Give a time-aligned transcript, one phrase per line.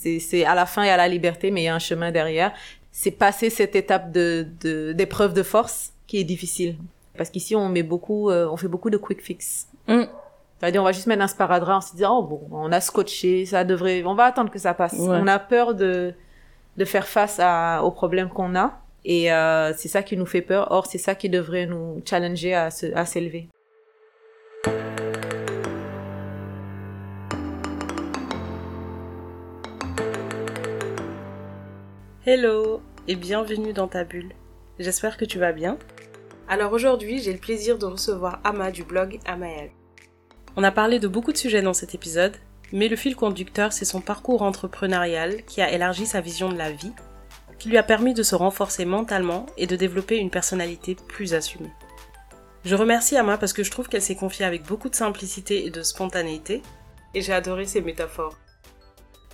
[0.00, 1.78] C'est, c'est à la fin, il y a la liberté, mais il y a un
[1.78, 2.52] chemin derrière.
[2.90, 6.76] C'est passer cette étape de, de, d'épreuve de force qui est difficile.
[7.18, 9.68] Parce qu'ici, on met beaucoup, euh, on fait beaucoup de quick fix.
[9.88, 10.04] Mm.
[10.58, 13.44] C'est-à-dire, on va juste mettre un sparadrap en se disant, oh bon, on a scotché,
[13.44, 14.94] ça devrait, on va attendre que ça passe.
[14.94, 15.18] Ouais.
[15.20, 16.14] On a peur de,
[16.78, 18.80] de faire face à, aux problèmes qu'on a.
[19.04, 20.68] Et euh, c'est ça qui nous fait peur.
[20.70, 23.48] Or, c'est ça qui devrait nous challenger à, se, à s'élever.
[32.32, 34.30] Hello et bienvenue dans ta bulle.
[34.78, 35.76] J'espère que tu vas bien.
[36.48, 39.72] Alors aujourd'hui, j'ai le plaisir de recevoir Ama du blog Amael.
[40.54, 42.36] On a parlé de beaucoup de sujets dans cet épisode,
[42.70, 46.70] mais le fil conducteur, c'est son parcours entrepreneurial qui a élargi sa vision de la
[46.70, 46.92] vie,
[47.58, 51.72] qui lui a permis de se renforcer mentalement et de développer une personnalité plus assumée.
[52.64, 55.70] Je remercie Ama parce que je trouve qu'elle s'est confiée avec beaucoup de simplicité et
[55.70, 56.62] de spontanéité,
[57.12, 58.38] et j'ai adoré ses métaphores.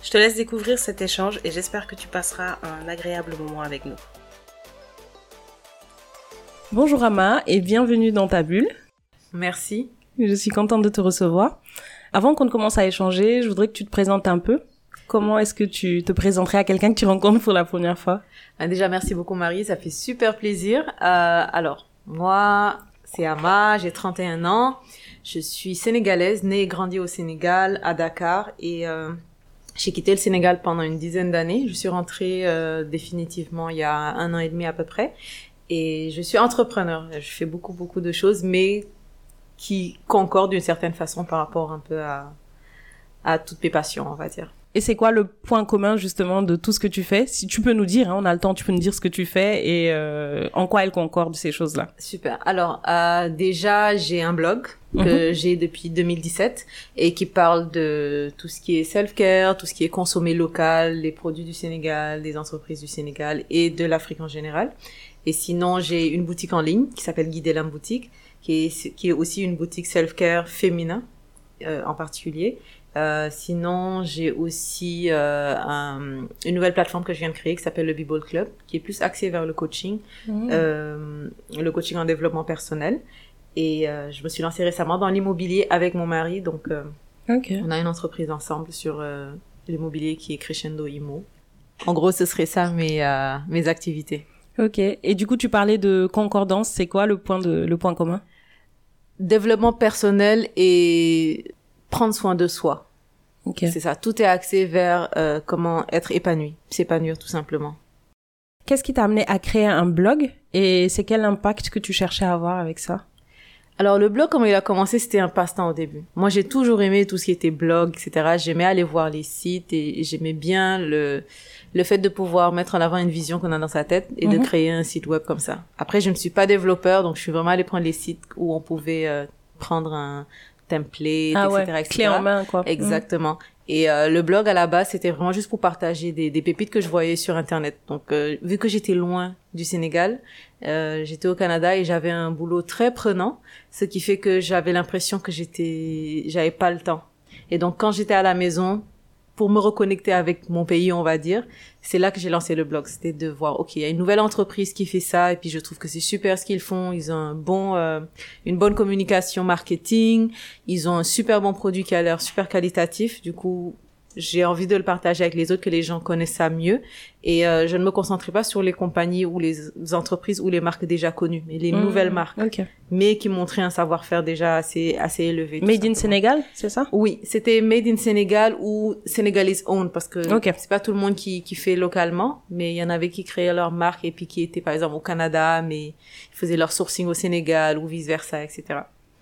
[0.03, 3.85] Je te laisse découvrir cet échange et j'espère que tu passeras un agréable moment avec
[3.85, 3.95] nous.
[6.71, 8.67] Bonjour Ama et bienvenue dans ta bulle.
[9.33, 9.89] Merci.
[10.19, 11.59] Je suis contente de te recevoir.
[12.13, 14.61] Avant qu'on ne commence à échanger, je voudrais que tu te présentes un peu.
[15.07, 18.21] Comment est-ce que tu te présenterais à quelqu'un que tu rencontres pour la première fois?
[18.59, 20.83] Ah, déjà, merci beaucoup Marie, ça fait super plaisir.
[20.87, 24.77] Euh, alors, moi, c'est Ama, j'ai 31 ans.
[25.23, 28.51] Je suis sénégalaise, née et grandie au Sénégal, à Dakar.
[28.59, 29.11] Et euh,
[29.77, 31.65] j'ai quitté le Sénégal pendant une dizaine d'années.
[31.67, 35.13] Je suis rentrée euh, définitivement il y a un an et demi à peu près.
[35.69, 37.07] Et je suis entrepreneur.
[37.11, 38.87] Je fais beaucoup, beaucoup de choses, mais
[39.57, 42.33] qui concordent d'une certaine façon par rapport un peu à,
[43.23, 44.53] à toutes mes passions, on va dire.
[44.77, 47.25] Et c'est quoi le point commun justement de tout ce que tu fais?
[47.25, 49.01] Si tu peux nous dire, hein, on a le temps, tu peux nous dire ce
[49.01, 51.95] que tu fais et euh, en quoi elles concordent ces choses-là.
[51.97, 52.37] Super.
[52.45, 58.47] Alors euh, déjà, j'ai un blog que j'ai depuis 2017 et qui parle de tout
[58.47, 62.37] ce qui est self-care, tout ce qui est consommé local, les produits du Sénégal, des
[62.37, 64.73] entreprises du Sénégal et de l'Afrique en général.
[65.25, 68.11] Et sinon, j'ai une boutique en ligne qui s'appelle Guidelam Boutique,
[68.43, 71.01] qui est, qui est aussi une boutique self-care féminin
[71.63, 72.59] euh, en particulier.
[72.95, 77.61] Euh, sinon, j'ai aussi euh, un- une nouvelle plateforme que je viens de créer qui
[77.61, 79.99] s'appelle le B-Ball Club, qui est plus axée vers le coaching,
[80.49, 83.01] euh, le coaching en développement personnel.
[83.55, 86.83] Et euh, je me suis lancée récemment dans l'immobilier avec mon mari, donc euh,
[87.29, 87.53] Ok.
[87.63, 89.03] on a une entreprise ensemble sur
[89.67, 91.23] l'immobilier qui est Crescendo Immo.
[91.85, 94.25] En gros, ce serait ça mes euh, mes activités.
[94.57, 94.79] Ok.
[94.79, 96.69] Et du coup, tu parlais de concordance.
[96.69, 98.21] C'est quoi le point de le point commun?
[99.19, 101.53] Développement personnel et
[101.89, 102.89] prendre soin de soi.
[103.45, 103.59] Ok.
[103.71, 103.95] C'est ça.
[103.95, 107.75] Tout est axé vers euh, comment être épanoui, s'épanouir tout simplement.
[108.65, 112.25] Qu'est-ce qui t'a amené à créer un blog et c'est quel impact que tu cherchais
[112.25, 113.05] à avoir avec ça?
[113.79, 116.03] Alors le blog, comment il a commencé, c'était un passe-temps au début.
[116.15, 118.35] Moi, j'ai toujours aimé tout ce qui était blog, etc.
[118.37, 121.23] J'aimais aller voir les sites et, et j'aimais bien le
[121.73, 124.25] le fait de pouvoir mettre en avant une vision qu'on a dans sa tête et
[124.27, 124.43] de Mhm.
[124.43, 125.63] créer un site web comme ça.
[125.77, 128.53] Après, je ne suis pas développeur, donc je suis vraiment allée prendre les sites où
[128.55, 129.25] on pouvait euh,
[129.59, 130.25] prendre un
[130.67, 131.81] template, Ah etc., ouais.
[131.81, 131.89] etc.
[131.89, 132.63] Clé en main quoi.
[132.65, 133.37] Exactement.
[133.69, 136.69] Et euh, le blog à la base, c'était vraiment juste pour partager des, des pépites
[136.69, 137.77] que je voyais sur Internet.
[137.87, 140.19] Donc, euh, vu que j'étais loin du Sénégal,
[140.65, 143.41] euh, j'étais au Canada et j'avais un boulot très prenant,
[143.71, 147.03] ce qui fait que j'avais l'impression que j'étais, j'avais pas le temps.
[147.51, 148.83] Et donc, quand j'étais à la maison,
[149.35, 151.43] pour me reconnecter avec mon pays, on va dire,
[151.87, 152.85] c'est là que j'ai lancé le blog.
[152.87, 155.49] C'était de voir, ok, il y a une nouvelle entreprise qui fait ça, et puis
[155.49, 156.91] je trouve que c'est super ce qu'ils font.
[156.91, 158.01] Ils ont un bon, euh,
[158.45, 160.33] une bonne communication marketing.
[160.67, 163.21] Ils ont un super bon produit qui a l'air super qualitatif.
[163.21, 163.77] Du coup,
[164.17, 166.81] j'ai envie de le partager avec les autres, que les gens connaissent ça mieux.
[167.23, 169.55] Et euh, je ne me concentrais pas sur les compagnies ou les
[169.93, 171.81] entreprises ou les marques déjà connues, mais les Mhm.
[171.81, 172.61] nouvelles marques, Ok.
[172.91, 175.61] mais qui montraient un savoir-faire déjà assez assez élevé.
[175.61, 175.93] Made in.
[175.93, 176.87] Sénégal, c'est ça?
[176.91, 181.15] Oui, c'était made in Sénégal ou Senegalese owned parce que c'est pas tout le monde
[181.15, 184.27] qui, qui fait localement, mais il y en avait qui créaient leur marque et puis
[184.27, 185.93] qui étaient par exemple au Canada, mais ils
[186.31, 188.63] faisaient leur sourcing au Sénégal ou vice versa, etc.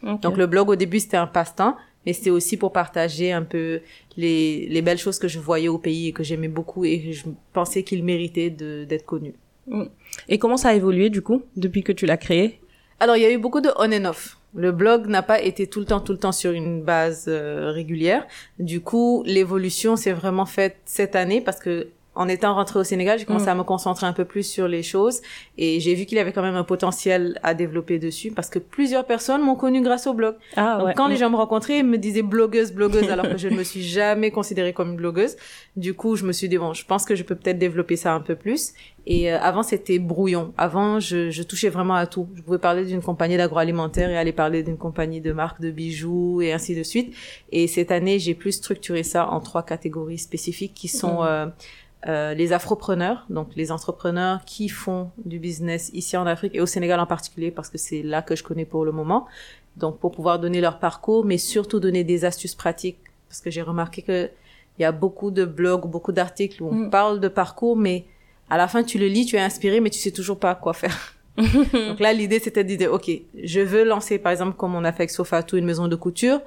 [0.03, 0.21] Ok.
[0.21, 1.75] Donc le blog au début c'était un passe-temps,
[2.05, 3.81] mais c'était aussi pour partager un peu
[4.17, 7.11] les, les belles choses que je voyais au pays et que j'aimais beaucoup et que
[7.11, 9.33] je pensais qu'il méritait d'être connu.
[10.29, 12.59] Et comment ça a évolué du coup depuis que tu l'as créé?
[12.99, 14.37] Alors, il y a eu beaucoup de on and off.
[14.53, 17.71] Le blog n'a pas été tout le temps, tout le temps sur une base euh,
[17.71, 18.25] régulière.
[18.57, 23.19] Du coup, l'évolution s'est vraiment faite cette année parce que en étant rentrée au Sénégal,
[23.19, 23.49] j'ai commencé mm.
[23.49, 25.21] à me concentrer un peu plus sur les choses
[25.57, 28.59] et j'ai vu qu'il y avait quand même un potentiel à développer dessus parce que
[28.59, 30.35] plusieurs personnes m'ont connu grâce au blog.
[30.55, 31.19] Ah, Donc quand les mm.
[31.19, 34.31] gens me rencontraient, ils me disaient blogueuse, blogueuse alors que je ne me suis jamais
[34.31, 35.35] considérée comme une blogueuse.
[35.75, 38.13] Du coup, je me suis dit bon, je pense que je peux peut-être développer ça
[38.13, 38.73] un peu plus.
[39.07, 40.53] Et euh, avant, c'était brouillon.
[40.57, 42.27] Avant, je, je, touchais vraiment à tout.
[42.35, 46.41] Je pouvais parler d'une compagnie d'agroalimentaire et aller parler d'une compagnie de marque de bijoux
[46.41, 47.15] et ainsi de suite.
[47.51, 51.27] Et cette année, j'ai plus structuré ça en trois catégories spécifiques qui sont mm.
[51.27, 51.45] euh,
[52.07, 56.67] euh, les afropreneurs, donc les entrepreneurs qui font du business ici en Afrique et au
[56.67, 59.25] Sénégal en particulier parce que c'est là que je connais pour le moment.
[59.77, 63.63] Donc pour pouvoir donner leur parcours, mais surtout donner des astuces pratiques parce que j'ai
[63.63, 64.29] remarqué que
[64.77, 66.89] il y a beaucoup de blogs, beaucoup d'articles où on mm.
[66.91, 68.05] parle de parcours, mais
[68.49, 70.73] à la fin tu le lis, tu es inspiré, mais tu sais toujours pas quoi
[70.73, 71.15] faire.
[71.37, 73.09] donc là l'idée c'était de dire ok,
[73.43, 76.39] je veux lancer par exemple comme on a fait avec Sofatou une maison de couture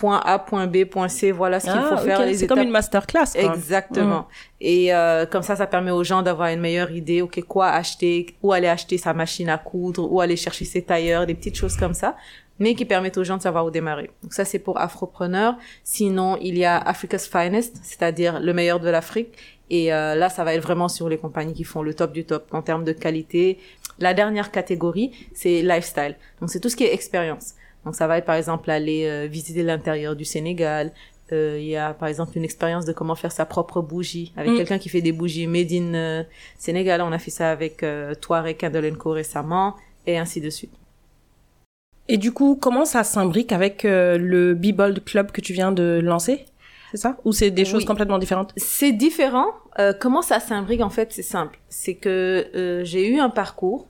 [0.00, 2.34] point A, point B, point C, voilà ce qu'il faut ah, faire.
[2.34, 3.34] C'est comme une masterclass.
[3.34, 3.54] Quoi.
[3.54, 4.20] Exactement.
[4.20, 4.62] Mm.
[4.62, 8.34] Et euh, comme ça, ça permet aux gens d'avoir une meilleure idée, ok, quoi acheter,
[8.42, 11.76] où aller acheter sa machine à coudre, où aller chercher ses tailleurs, des petites choses
[11.76, 12.16] comme ça,
[12.58, 14.10] mais qui permettent aux gens de savoir où démarrer.
[14.22, 15.56] Donc ça, c'est pour Afropreneur.
[15.84, 19.36] Sinon, il y a Africa's Finest, c'est-à-dire le meilleur de l'Afrique.
[19.68, 22.24] Et euh, là, ça va être vraiment sur les compagnies qui font le top du
[22.24, 23.58] top en termes de qualité.
[23.98, 26.16] La dernière catégorie, c'est lifestyle.
[26.40, 27.54] Donc c'est tout ce qui est expérience.
[27.84, 30.92] Donc ça va être par exemple aller euh, visiter l'intérieur du Sénégal.
[31.32, 34.52] Euh, il y a par exemple une expérience de comment faire sa propre bougie avec
[34.52, 34.56] mm.
[34.56, 36.22] quelqu'un qui fait des bougies made in euh,
[36.58, 37.02] Sénégal.
[37.02, 40.72] On a fait ça avec euh, Touareg Candle Co récemment et ainsi de suite.
[42.08, 46.44] Et du coup, comment ça s'imbrique avec le B-Bold Club que tu viens de lancer?
[46.90, 47.16] C'est ça?
[47.24, 48.52] Ou c'est des choses complètement différentes?
[48.56, 49.46] C'est différent.
[50.00, 51.60] comment ça s'imbrique En fait, c'est simple.
[51.68, 53.86] C'est que j'ai eu un parcours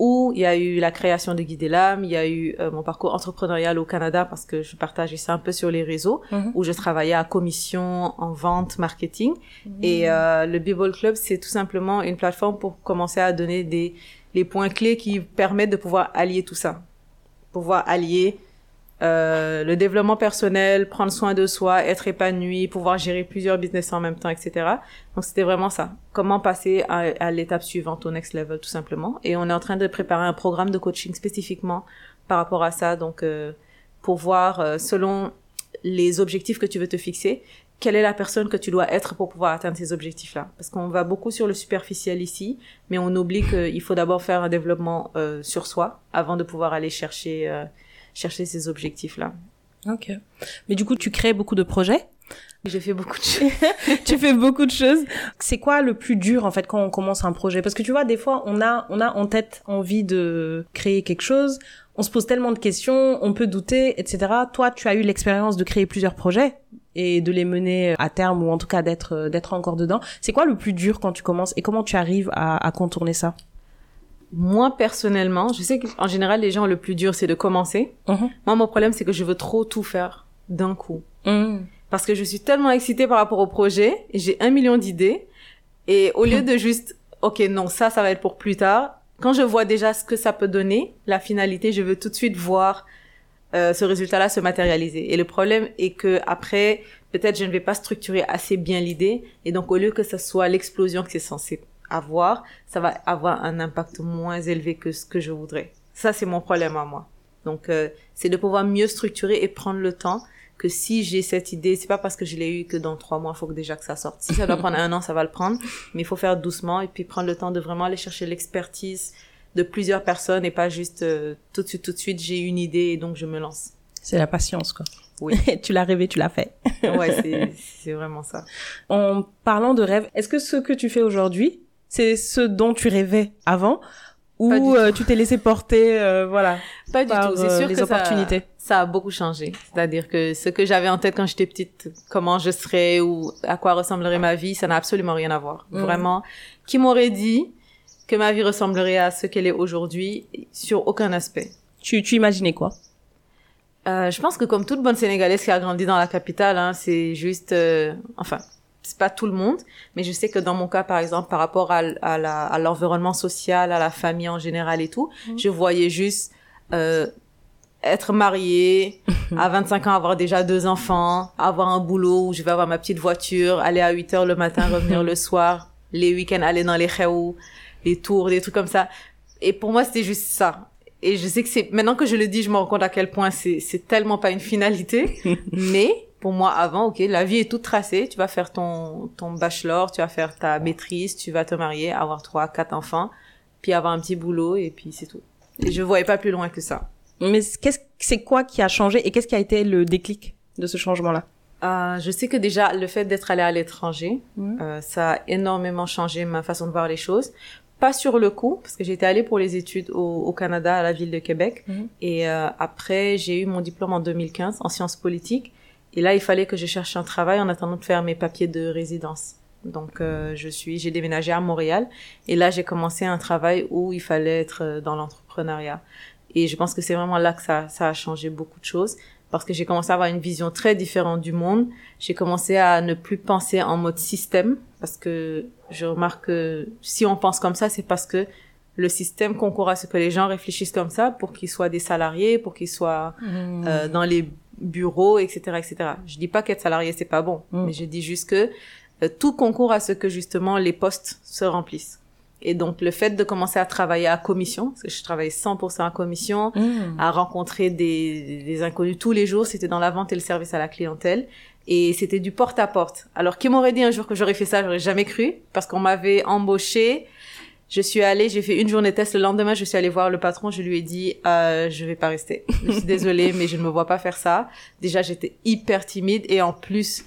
[0.00, 2.70] où il y a eu la création de Guider l'âme, il y a eu euh,
[2.70, 6.22] mon parcours entrepreneurial au Canada parce que je partageais ça un peu sur les réseaux,
[6.32, 6.52] mhm.
[6.54, 9.34] où je travaillais à commission en vente, marketing.
[9.66, 9.72] Mhm.
[9.82, 13.94] Et euh, le b Club, c'est tout simplement une plateforme pour commencer à donner des
[14.32, 16.82] les points clés qui permettent de pouvoir allier tout ça,
[17.52, 18.38] pouvoir allier
[19.02, 24.00] euh, le développement personnel, prendre soin de soi, être épanoui, pouvoir gérer plusieurs business en
[24.00, 24.74] même temps, etc.
[25.14, 25.92] Donc c'était vraiment ça.
[26.12, 29.18] Comment passer à, l'étape suivante, au next level, tout simplement.
[29.24, 31.86] Et on est en train de préparer un programme de coaching spécifiquement
[32.28, 32.96] par rapport à ça.
[32.96, 33.52] Donc euh,
[34.02, 35.32] pour voir euh, selon
[35.82, 37.42] les objectifs que tu veux te fixer,
[37.78, 40.50] quelle est la personne que tu dois être pour pouvoir atteindre ces objectifs-là.
[40.58, 42.58] Parce qu'on va beaucoup sur le superficiel ici,
[42.90, 46.74] mais on oublie qu'il faut d'abord faire un développement euh, sur soi avant de pouvoir
[46.74, 47.48] aller chercher
[48.14, 49.32] chercher ces objectifs-là.
[49.86, 50.12] Ok.
[50.68, 52.06] Mais du coup, tu crées beaucoup de projets
[52.64, 53.50] j'ai fait beaucoup de choses.
[54.04, 54.98] tu fais beaucoup de choses.
[55.38, 57.62] C'est quoi le plus dur en fait quand on commence un projet?
[57.62, 61.02] Parce que tu vois, des fois, on a on a en tête envie de créer
[61.02, 61.58] quelque chose.
[61.96, 64.32] On se pose tellement de questions, on peut douter, etc.
[64.52, 66.54] Toi, tu as eu l'expérience de créer plusieurs projets
[66.94, 70.00] et de les mener à terme ou en tout cas d'être d'être encore dedans.
[70.20, 73.14] C'est quoi le plus dur quand tu commences et comment tu arrives à, à contourner
[73.14, 73.34] ça?
[74.32, 77.92] Moi personnellement, je sais qu'en général les gens le plus dur c'est de commencer.
[78.08, 78.30] Mhm.
[78.46, 81.02] Moi mon problème c'est que je veux trop tout faire d'un coup.
[81.26, 81.66] Mhm.
[81.90, 85.26] Parce que je suis tellement excitée par rapport au projet, j'ai un million d'idées
[85.88, 89.34] et au lieu de juste OK non, ça ça va être pour plus tard, quand
[89.34, 92.36] je vois déjà ce que ça peut donner, la finalité, je veux tout de suite
[92.36, 92.86] voir
[93.54, 95.12] euh, ce résultat-là se matérialiser.
[95.12, 96.82] Et le problème est que après,
[97.12, 100.16] peut-être je ne vais pas structurer assez bien l'idée, et donc au lieu que ce
[100.16, 101.60] soit l'explosion que c'est censé
[101.90, 105.72] avoir, ça va avoir un impact moins élevé que ce que je voudrais.
[105.94, 107.08] Ça, c'est mon problème à moi.
[107.44, 110.22] Donc, euh, c'est de pouvoir mieux structurer et prendre le temps
[110.58, 113.18] que si j'ai cette idée, c'est pas parce que je l'ai eu que dans trois
[113.18, 114.20] mois, il faut que déjà que ça sorte.
[114.20, 115.58] Si ça doit prendre un an, ça va le prendre,
[115.94, 119.14] mais il faut faire doucement et puis prendre le temps de vraiment aller chercher l'expertise
[119.54, 122.58] de plusieurs personnes et pas juste euh, tout de suite, tout de suite, j'ai une
[122.58, 123.70] idée et donc je me lance.
[124.02, 124.84] C'est la patience, quoi.
[125.22, 125.34] Oui.
[125.62, 126.54] tu l'as rêvé, tu l'as fait.
[126.82, 128.44] ouais, c'est vraiment ça.
[128.90, 131.60] En parlant de rêve, est-ce que ce que tu fais aujourd'hui,
[131.90, 133.80] c'est ce dont tu rêvais avant
[134.38, 136.56] ou euh, tu t'es laissé porter euh, voilà
[136.92, 137.36] pas du tout.
[137.36, 138.38] C'est euh, sûr les que opportunités.
[138.56, 139.52] ça, ça, a beaucoup changé.
[139.72, 143.58] C'est-à-dire que ce que j'avais en tête quand j'étais petite comment je serais ou à
[143.58, 145.66] quoi ressemblerait ma vie ça n'a absolument rien à voir.
[145.70, 145.80] Mm.
[145.82, 146.22] vraiment
[146.66, 147.50] qui m'aurait dit
[148.06, 151.50] que ma vie ressemblerait à ce qu'elle est aujourd'hui sur aucun aspect.
[151.80, 152.70] Tu tu imaginais quoi?
[153.88, 156.72] Euh, je pense que comme toute bonne sénégalaise qui a grandi dans la capitale hein,
[156.72, 157.54] c'est juste
[158.16, 158.38] enfin
[158.82, 159.58] c'est pas tout le monde,
[159.94, 163.72] mais je sais que dans mon cas, par exemple, par rapport à, à l'environnement social,
[163.72, 165.38] à la famille en général et tout, mhm.
[165.38, 166.32] je voyais juste
[166.72, 167.06] euh,
[167.82, 169.00] être mariée,
[169.36, 172.78] à 25 ans avoir déjà deux enfants, avoir un boulot où je vais avoir ma
[172.78, 176.76] petite voiture, aller à 8 heures le matin, revenir le soir, les week-ends aller dans
[176.76, 177.36] les chéous,
[177.84, 178.88] les tours, des trucs comme ça.
[179.40, 180.70] Et pour moi, c'était juste ça.
[181.02, 182.90] Et je sais que c'est maintenant que je le dis, je me rends compte à
[182.90, 185.18] quel point c'est c'est tellement pas une finalité,
[185.52, 188.08] mais pour moi avant, ok, la vie est toute tracée.
[188.08, 191.92] Tu vas faire ton, ton bachelor, tu vas faire ta maîtrise, tu vas te marier,
[191.92, 193.10] avoir trois, quatre enfants,
[193.62, 195.22] puis avoir un petit boulot et puis c'est tout.
[195.64, 196.90] Et je voyais pas plus loin que ça.
[197.20, 200.66] Mais qu'est-ce, c'est quoi qui a changé et qu'est-ce qui a été le déclic de
[200.66, 201.24] ce changement-là?
[201.62, 205.84] Euh, je sais que déjà le fait d'être allé à l'étranger, euh, ça a énormément
[205.86, 207.32] changé ma façon de voir les choses.
[207.78, 210.82] Pas sur le coup, parce que j'étais allée pour les études au, au, Canada, à
[210.82, 211.64] la ville de Québec.
[211.66, 211.88] Mhm.
[212.02, 215.52] Et euh, après, j'ai eu mon diplôme en 2015 en sciences politiques.
[215.94, 218.46] Et là, il fallait que je cherche un travail en attendant de faire mes papiers
[218.46, 219.36] de résidence.
[219.64, 221.88] Donc, euh, je suis, j'ai déménagé à Montréal.
[222.28, 225.82] Et là, j'ai commencé un travail où il fallait être euh, dans l'entrepreneuriat.
[226.34, 228.96] Et je pense que c'est vraiment là que ça, ça a changé beaucoup de choses
[229.30, 231.68] parce que j'ai commencé à avoir une vision très différente du monde.
[231.98, 237.06] J'ai commencé à ne plus penser en mode système parce que je remarque que si
[237.06, 238.26] on pense comme ça, c'est parce que
[238.76, 241.78] le système concourt à ce que les gens réfléchissent comme ça pour qu'ils soient des
[241.78, 243.64] salariés, pour qu'ils soient mmh.
[243.66, 244.28] euh, dans les
[244.60, 245.76] bureaux, etc., etc.
[246.06, 247.64] Je dis pas qu'être salarié c'est pas bon, mmh.
[247.64, 248.50] mais je dis juste que
[249.02, 252.00] euh, tout concourt à ce que justement les postes se remplissent.
[252.42, 255.86] Et donc, le fait de commencer à travailler à commission, parce que je travaillais 100%
[255.86, 256.98] à commission, mmh.
[256.98, 260.54] à rencontrer des, des, inconnus tous les jours, c'était dans la vente et le service
[260.54, 261.28] à la clientèle.
[261.66, 263.08] Et c'était du porte-à-porte.
[263.14, 265.80] Alors, qui m'aurait dit un jour que j'aurais fait ça, j'aurais jamais cru, parce qu'on
[265.80, 267.06] m'avait embauché.
[267.70, 269.14] Je suis allée, j'ai fait une journée test.
[269.14, 270.50] Le lendemain, je suis allée voir le patron.
[270.50, 272.44] Je lui ai dit, euh, je vais pas rester.
[272.66, 274.48] Je suis désolée, mais je ne me vois pas faire ça.
[274.82, 277.04] Déjà, j'étais hyper timide et en plus,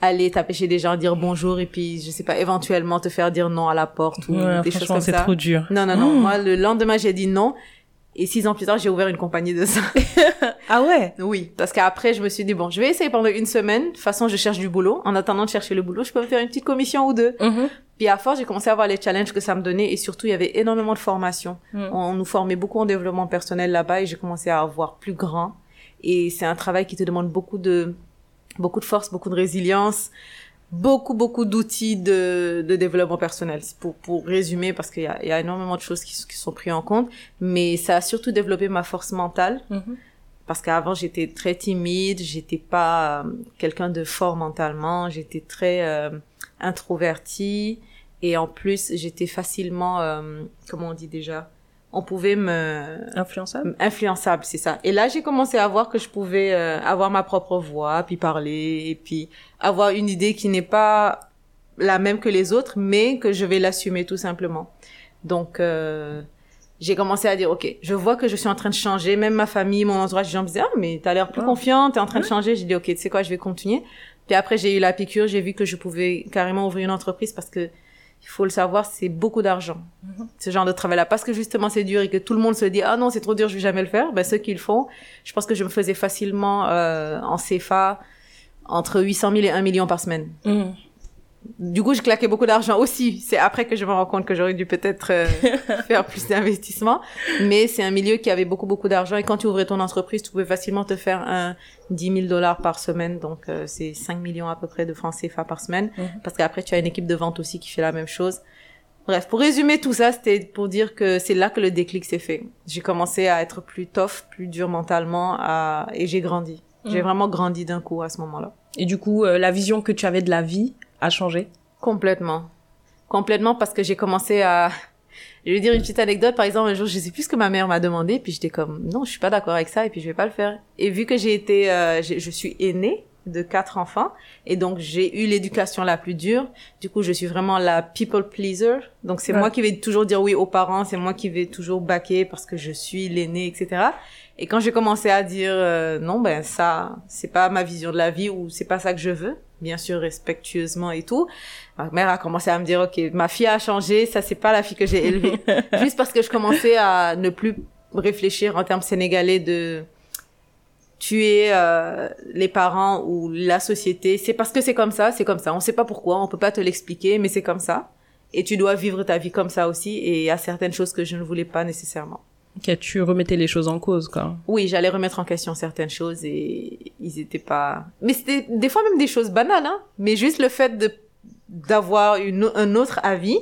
[0.00, 3.30] aller taper chez des gens, dire bonjour et puis je sais pas éventuellement te faire
[3.30, 5.12] dire non à la porte ou des choses comme ça.
[5.12, 5.66] c'est trop dur.
[5.70, 6.20] Non non non, mmh.
[6.20, 7.54] moi le lendemain j'ai dit non
[8.14, 9.80] et six ans plus tard j'ai ouvert une compagnie de ça.
[10.68, 11.14] ah ouais?
[11.18, 13.84] Oui, parce qu'après je me suis dit bon, je vais essayer pendant une semaine.
[13.84, 15.02] De toute façon, je cherche du boulot.
[15.04, 17.36] En attendant de chercher le boulot, je peux me faire une petite commission ou deux.
[17.40, 17.66] Mmh.
[17.96, 20.26] Puis à force, j'ai commencé à voir les challenges que ça me donnait et surtout
[20.26, 21.58] il y avait énormément de formation.
[21.72, 21.88] Mmh.
[21.92, 25.56] On nous formait beaucoup en développement personnel là-bas et j'ai commencé à avoir plus grand.
[26.02, 27.94] Et c'est un travail qui te demande beaucoup de
[28.58, 30.10] beaucoup de force, beaucoup de résilience,
[30.72, 33.60] beaucoup, beaucoup d'outils de, de développement personnel.
[33.80, 36.52] Pour, pour résumer, parce qu'il y a, y a énormément de choses qui, qui, sont
[36.52, 37.10] prises en compte,
[37.40, 39.60] mais ça a surtout développé ma force mentale.
[39.70, 39.96] Mm-hmm.
[40.46, 46.10] Parce qu'avant, j'étais très timide, j'étais pas euh, quelqu'un de fort mentalement, j'étais très euh,
[46.60, 47.80] introvertie,
[48.22, 51.50] et en plus, j'étais facilement, euh, comment on dit déjà,
[51.92, 53.74] on pouvait me influençable?
[53.78, 54.78] Influençable c'est ça.
[54.84, 58.16] Et là j'ai commencé à voir que je pouvais euh, avoir ma propre voix puis
[58.16, 61.20] parler et puis avoir une idée qui n'est pas
[61.78, 64.70] la même que les autres mais que je vais l'assumer tout simplement.
[65.24, 66.22] Donc euh,
[66.80, 69.34] j'ai commencé à dire ok je vois que je suis en train de changer même
[69.34, 71.94] ma famille mon entourage les gens me disaient ah mais t'as l'air plus confiant confiante
[71.94, 73.82] t'es en train de changer j'ai dit ok tu sais quoi je vais continuer
[74.26, 77.32] puis après j'ai eu la piqûre j'ai vu que je pouvais carrément ouvrir une entreprise
[77.32, 77.70] parce que
[78.22, 79.76] il faut le savoir, c'est beaucoup d'argent.
[80.02, 80.26] Mhm.
[80.38, 81.06] Ce genre de travail-là.
[81.06, 83.20] Parce que justement, c'est dur et que tout le monde se dit, ah non, c'est
[83.20, 84.12] trop dur, je vais jamais le faire.
[84.12, 84.88] Ben, ceux qui le font,
[85.22, 88.00] je pense que je me faisais facilement, euh, en CFA,
[88.64, 90.30] entre 800 000 et 1 million par semaine.
[90.44, 90.74] Mhm
[91.58, 93.20] du coup, je claquais beaucoup d'argent aussi.
[93.20, 95.26] C'est après que je me rends compte que j'aurais dû peut-être euh,
[95.88, 97.00] faire plus d'investissement.
[97.42, 99.16] Mais c'est un milieu qui avait beaucoup, beaucoup d'argent.
[99.16, 101.56] Et quand tu ouvrais ton entreprise, tu pouvais facilement te faire un
[101.90, 103.18] 10 000 dollars par semaine.
[103.18, 105.90] Donc, euh, c'est 5 millions à peu près de francs CFA par semaine.
[105.96, 106.20] Mhm.
[106.22, 108.40] Parce qu'après, tu as une équipe de vente aussi qui fait la même chose.
[109.06, 112.18] Bref, pour résumer tout ça, c'était pour dire que c'est là que le déclic s'est
[112.18, 112.42] fait.
[112.66, 115.86] J'ai commencé à être plus tough, plus dur mentalement, à...
[115.94, 116.62] et j'ai grandi.
[116.84, 117.04] J'ai mhm.
[117.04, 118.54] vraiment grandi d'un coup à ce moment-là.
[118.78, 121.48] Et du coup, euh, la vision que tu avais de la vie a changé
[121.80, 122.50] Complètement.
[123.08, 124.70] Complètement parce que j'ai commencé à...
[125.44, 126.34] Je vais dire une petite anecdote.
[126.34, 128.50] Par exemple, un jour, je sais plus ce que ma mère m'a demandé, puis j'étais
[128.50, 130.58] comme, non, je suis pas d'accord avec ça, et puis je vais pas le faire.
[130.78, 134.12] Et vu que j'ai été, euh, je suis aînée de quatre enfants,
[134.46, 136.46] et donc j'ai eu l'éducation la plus dure.
[136.80, 138.78] Du coup, je suis vraiment la people pleaser.
[139.04, 141.80] Donc c'est moi qui vais toujours dire oui aux parents, c'est moi qui vais toujours
[141.80, 143.88] baquer parce que je suis l'aînée, etc.
[144.38, 147.96] Et quand j'ai commencé à dire euh, non, ben ça, c'est pas ma vision de
[147.96, 151.26] la vie ou c'est pas ça que je veux, bien sûr respectueusement et tout.
[151.78, 154.52] Ma mère a commencé à me dire, ok, ma fille a changé, ça c'est pas
[154.52, 155.38] la fille que j'ai élevée.
[155.80, 157.56] Juste parce que je commençais à ne plus
[157.94, 159.84] réfléchir en termes sénégalais de
[160.98, 164.18] tuer euh, les parents ou la société.
[164.18, 165.54] C'est parce que c'est comme ça, c'est comme ça.
[165.54, 167.90] On sait pas pourquoi, on peut pas te l'expliquer, mais c'est comme ça.
[168.32, 169.98] Et tu dois vivre ta vie comme ça aussi.
[169.98, 172.20] Et il y a certaines choses que je ne voulais pas nécessairement.
[172.56, 174.36] Ok, tu remettais les choses en cause, quoi.
[174.48, 177.86] Oui, j'allais remettre en question certaines choses et ils étaient pas.
[178.00, 179.80] Mais c'était des fois même des choses banales, hein.
[179.98, 180.92] Mais juste le fait de
[181.48, 183.38] d'avoir une un autre avis,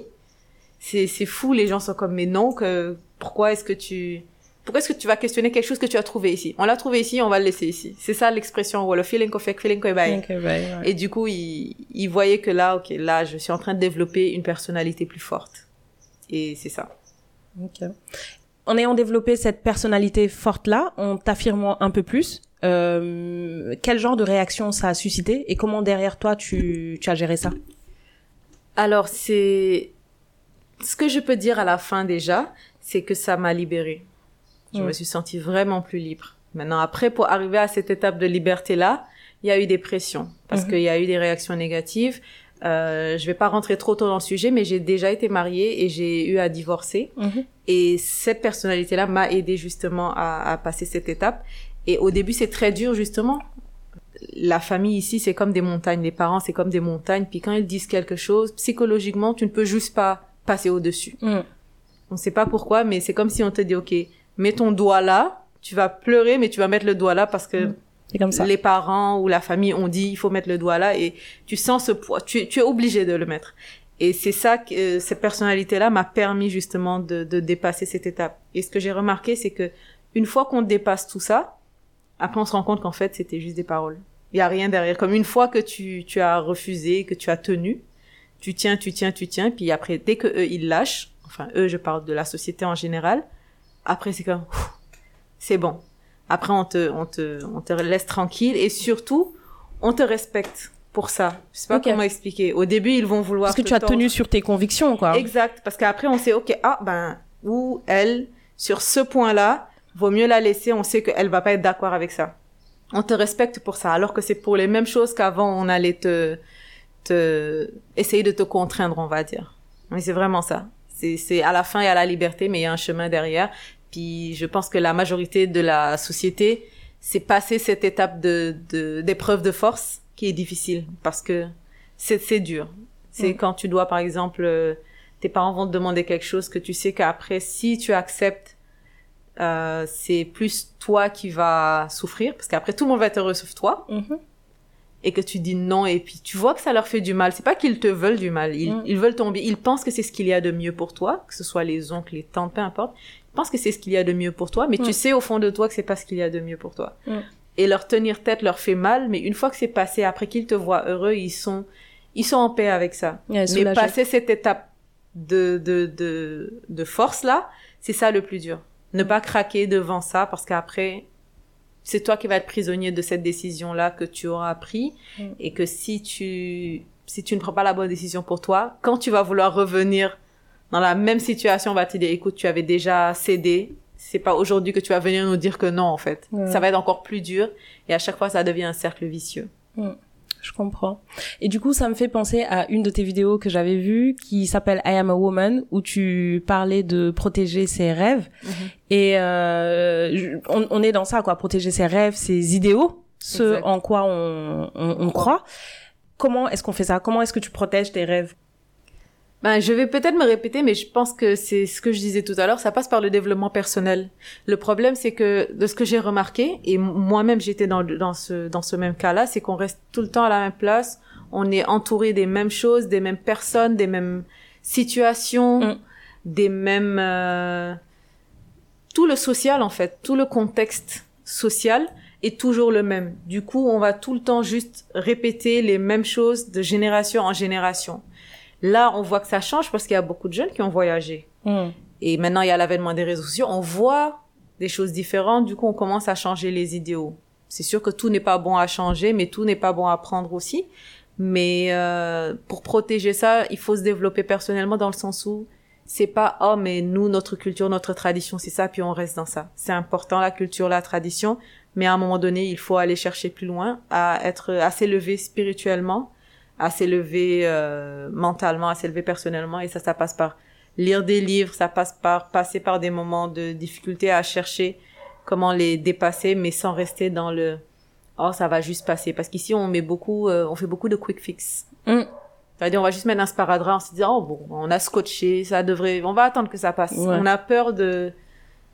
[0.80, 1.52] c'est c'est fou.
[1.52, 4.22] Les gens sont comme mais non que pourquoi est-ce que tu
[4.64, 6.54] pourquoi est-ce que tu vas questionner quelque chose que tu as trouvé ici?
[6.58, 7.94] On l'a trouvé ici, on va le laisser ici.
[7.98, 9.80] C'est ça l'expression ou le feeling qu'on fait, feeling
[10.84, 13.78] Et du coup, il, il voyait que là, ok, là, je suis en train de
[13.78, 15.68] développer une personnalité plus forte.
[16.30, 16.96] Et c'est ça.
[17.62, 17.90] Ok
[18.66, 24.16] en ayant développé cette personnalité forte là, en t'affirmant un peu plus, euh, quel genre
[24.16, 27.50] de réaction ça a suscité et comment derrière toi tu, tu as géré ça?
[28.76, 29.90] Alors, c'est
[30.82, 34.02] ce que je peux dire à la fin déjà, c'est que ça m'a libérée.
[34.74, 34.86] Je Mm.
[34.86, 36.34] me suis sentie vraiment plus libre.
[36.54, 39.04] Maintenant, après, pour arriver à cette étape de liberté-là,
[39.42, 40.68] il y a eu des pressions parce Mhm.
[40.70, 42.20] qu'il y a eu des réactions négatives.
[42.64, 45.84] Euh, je vais pas rentrer trop tôt dans le sujet, mais j'ai déjà été mariée
[45.84, 47.10] et j'ai eu à divorcer.
[47.66, 51.44] Et cette personnalité-là m'a aidé justement à, à passer cette étape.
[51.86, 53.40] Et au début, c'est très dur justement.
[54.34, 56.02] La famille ici, c'est comme des montagnes.
[56.02, 57.26] Les parents, c'est comme des montagnes.
[57.30, 61.16] Puis quand ils disent quelque chose, psychologiquement, tu ne peux juste pas passer au-dessus.
[61.20, 61.40] Mm.
[62.10, 63.94] On sait pas pourquoi, mais c'est comme si on te dit, OK,
[64.38, 67.46] mets ton doigt là, tu vas pleurer, mais tu vas mettre le doigt là parce
[67.46, 67.74] que Mm.
[68.14, 68.46] C'est comme ça.
[68.46, 71.14] les parents ou la famille ont dit, il faut mettre le doigt là et
[71.46, 72.20] tu sens ce poids.
[72.20, 73.56] Tu, tu es obligé de le mettre.
[73.98, 78.38] Et c'est ça que euh, cette personnalité-là m'a permis justement de, de dépasser cette étape.
[78.54, 79.72] Et ce que j'ai remarqué, c'est que
[80.14, 81.58] une fois qu'on dépasse tout ça,
[82.20, 83.98] après on se rend compte qu'en fait c'était juste des paroles.
[84.32, 84.96] Il y a rien derrière.
[84.96, 87.82] Comme une fois que tu, tu as refusé, que tu as tenu,
[88.38, 91.66] tu tiens, tu tiens, tu tiens, puis après dès que eux ils lâchent, enfin eux
[91.66, 93.24] je parle de la société en général,
[93.84, 94.44] après c'est comme
[95.40, 95.80] c'est bon.
[96.28, 99.34] Après on te on te on te laisse tranquille et surtout
[99.82, 101.40] on te respecte pour ça.
[101.52, 102.52] Je sais pas comment expliquer.
[102.52, 105.16] Au début ils vont vouloir Parce que tu as tenu sur tes convictions, quoi.
[105.18, 110.26] Exact, parce qu'après on sait ok ah ben ou elle sur ce point-là vaut mieux
[110.26, 110.72] la laisser.
[110.72, 112.36] On sait qu'elle va pas être d'accord avec ça.
[112.92, 115.94] On te respecte pour ça, alors que c'est pour les mêmes choses qu'avant on allait
[115.94, 116.38] te
[117.02, 119.54] te essayer de te contraindre, on va dire.
[119.90, 120.66] Mais c'est vraiment ça.
[120.88, 122.76] C'est c'est à la fin il y a la liberté, mais il y a un
[122.76, 123.50] chemin derrière.
[123.94, 126.68] Puis je pense que la majorité de la société
[127.00, 128.56] c'est passer cette étape de
[129.02, 131.46] d'épreuve de, force qui est difficile parce que
[131.96, 132.66] c'est c'est dur.
[133.12, 134.74] C'est quand tu dois par exemple euh,
[135.20, 138.56] tes parents vont te demander quelque chose que tu sais qu'après si tu acceptes
[139.38, 143.34] euh, c'est plus toi qui vas souffrir parce qu'après tout le monde va être heureux
[143.34, 144.18] sauf toi Mhm.
[145.04, 147.32] et que tu dis non et puis tu vois que ça leur fait du mal.
[147.32, 148.82] C'est pas qu'ils te veulent du mal, ils, Mm.
[148.86, 149.42] ils veulent ton bien.
[149.44, 151.62] Ils pensent que c'est ce qu'il y a de mieux pour toi, que ce soit
[151.64, 152.94] les oncles, les tantes, peu importe.
[153.34, 154.84] Ils pensent que c'est ce qu'il y a de mieux pour toi, mais Mm.
[154.84, 156.56] tu sais au fond de toi que c'est pas ce qu'il y a de mieux
[156.56, 156.96] pour toi.
[157.08, 157.18] Mm.
[157.56, 160.46] Et leur tenir tête leur fait mal, mais une fois que c'est passé, après qu'ils
[160.46, 161.64] te voient heureux, ils sont
[162.16, 163.20] ils sont en paix avec ça.
[163.28, 164.70] Ouais, mais passer cette étape
[165.16, 167.48] de de de de force là,
[167.80, 168.60] c'est ça le plus dur.
[168.92, 171.04] Ne pas craquer devant ça parce qu'après
[171.82, 175.24] c'est toi qui vas être prisonnier de cette décision là que tu auras pris Mm.
[175.40, 178.96] et que si tu si tu ne prends pas la bonne décision pour toi, quand
[178.96, 180.16] tu vas vouloir revenir
[180.74, 184.34] dans la même situation, on va te dire écoute, tu avais déjà cédé, c'est pas
[184.34, 186.28] aujourd'hui que tu vas venir nous dire que non en fait.
[186.50, 187.48] Ça va être encore plus dur
[187.88, 189.48] et à chaque fois ça devient un cercle vicieux.
[190.42, 191.00] Je comprends.
[191.40, 194.14] Et du coup, ça me fait penser à une de tes vidéos que j'avais vue
[194.22, 198.28] qui s'appelle I am a woman où tu parlais de protéger ses rêves.
[198.90, 201.36] Et euh, on, on est dans ça, quoi.
[201.36, 203.62] Protéger ses rêves, ses idéaux, ce Exact.
[203.64, 205.44] en quoi on, on, on croit.
[206.18, 207.00] Comment est-ce qu'on fait ça?
[207.00, 208.34] Comment est-ce que tu protèges tes rêves?
[209.44, 212.22] Ben, je vais peut-être me répéter, mais je pense que c'est ce que je disais
[212.22, 214.08] tout à l'heure, ça passe par le développement personnel.
[214.46, 218.62] Le problème, c'est que de ce que j'ai remarqué, et moi-même j'étais dans ce, dans
[218.62, 220.98] ce même cas-là, c'est qu'on reste tout le temps à la même place,
[221.30, 224.24] on est entouré des mêmes choses, des mêmes personnes, des mêmes
[224.62, 225.76] situations, Mm.
[226.24, 226.98] des mêmes...
[226.98, 227.74] euh,
[228.94, 231.86] tout le social, en fait, tout le contexte social
[232.22, 233.14] est toujours le même.
[233.26, 237.34] Du coup, on va tout le temps juste répéter les mêmes choses de génération en
[237.34, 238.00] génération.
[238.66, 240.70] Là, on voit que ça change parce qu'il y a beaucoup de jeunes qui ont
[240.70, 241.28] voyagé.
[242.00, 243.44] Et maintenant, il y a l'avènement des réseaux sociaux.
[243.46, 244.22] On voit
[244.58, 245.44] des choses différentes.
[245.44, 247.14] Du coup, on commence à changer les idéaux.
[247.50, 249.98] C'est sûr que tout n'est pas bon à changer, mais tout n'est pas bon à
[249.98, 250.64] prendre aussi.
[251.18, 255.46] Mais euh, pour protéger ça, il faut se développer personnellement dans le sens où
[255.84, 259.26] c'est pas oh mais nous notre culture, notre tradition, c'est ça puis on reste dans
[259.26, 259.50] ça.
[259.56, 261.36] C'est important la culture, la tradition,
[261.76, 265.18] mais à un moment donné, il faut aller chercher plus loin, à être à s'élever
[265.18, 266.10] spirituellement,
[266.64, 270.36] à s'élever euh, mentalement, à s'élever personnellement et ça ça passe par
[270.78, 274.78] lire des livres, ça passe par passer par des moments de difficulté à chercher
[275.26, 277.58] comment les dépasser mais sans rester dans le
[278.18, 280.96] oh ça va juste passer parce qu'ici on met beaucoup euh, on fait beaucoup de
[280.96, 281.66] quick fix.
[281.86, 282.02] Mm.
[282.56, 285.44] C'est-à-dire on va juste mettre un sparadrap en se disant oh bon on a scotché
[285.44, 286.92] ça devrait on va attendre que ça passe.
[286.92, 287.16] Ouais.
[287.20, 288.12] On a peur de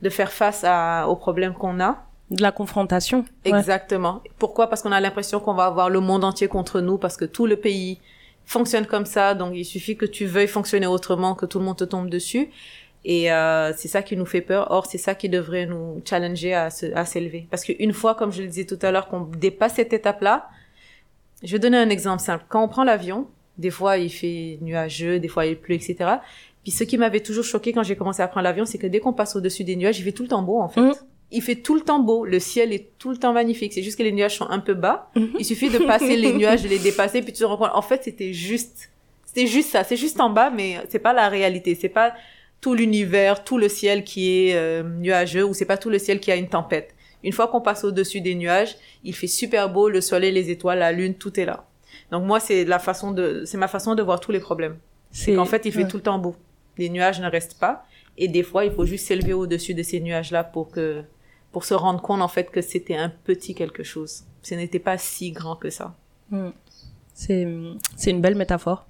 [0.00, 2.06] de faire face à aux problèmes qu'on a.
[2.30, 3.24] De la confrontation.
[3.44, 3.58] Ouais.
[3.58, 4.22] Exactement.
[4.38, 4.68] Pourquoi?
[4.68, 7.46] Parce qu'on a l'impression qu'on va avoir le monde entier contre nous parce que tout
[7.46, 7.98] le pays
[8.44, 9.34] fonctionne comme ça.
[9.34, 12.50] Donc il suffit que tu veuilles fonctionner autrement, que tout le monde te tombe dessus.
[13.04, 14.70] Et euh, c'est ça qui nous fait peur.
[14.70, 17.46] Or c'est ça qui devrait nous challenger à se, à s'élever.
[17.50, 20.48] Parce qu'une fois, comme je le disais tout à l'heure, qu'on dépasse cette étape-là,
[21.42, 22.44] je vais donner un exemple simple.
[22.48, 23.26] Quand on prend l'avion,
[23.58, 25.96] des fois il fait nuageux, des fois il pleut, etc.
[26.62, 29.00] Puis ce qui m'avait toujours choqué quand j'ai commencé à prendre l'avion, c'est que dès
[29.00, 30.80] qu'on passe au-dessus des nuages, il fait tout le temps beau en fait.
[30.80, 30.94] Mm.
[31.32, 33.72] Il fait tout le temps beau, le ciel est tout le temps magnifique.
[33.72, 35.10] C'est juste que les nuages sont un peu bas.
[35.38, 37.70] Il suffit de passer les nuages, de les dépasser, puis tu te rends compte.
[37.72, 38.90] En fait, c'était juste,
[39.24, 39.84] c'était juste ça.
[39.84, 41.76] C'est juste en bas, mais c'est pas la réalité.
[41.80, 42.14] C'est pas
[42.60, 46.20] tout l'univers, tout le ciel qui est euh, nuageux, ou c'est pas tout le ciel
[46.20, 46.94] qui a une tempête.
[47.22, 50.78] Une fois qu'on passe au-dessus des nuages, il fait super beau, le soleil, les étoiles,
[50.78, 51.66] la lune, tout est là.
[52.10, 54.78] Donc moi, c'est la façon de, c'est ma façon de voir tous les problèmes.
[55.10, 56.34] C'est qu'en fait, il fait tout le temps beau.
[56.78, 57.84] Les nuages ne restent pas,
[58.16, 61.02] et des fois, il faut juste s'élever au-dessus de ces nuages-là pour que
[61.52, 64.24] pour se rendre compte en fait que c'était un petit quelque chose.
[64.42, 65.94] Ce n'était pas si grand que ça.
[67.14, 67.46] C'est
[67.96, 68.86] c'est une belle métaphore.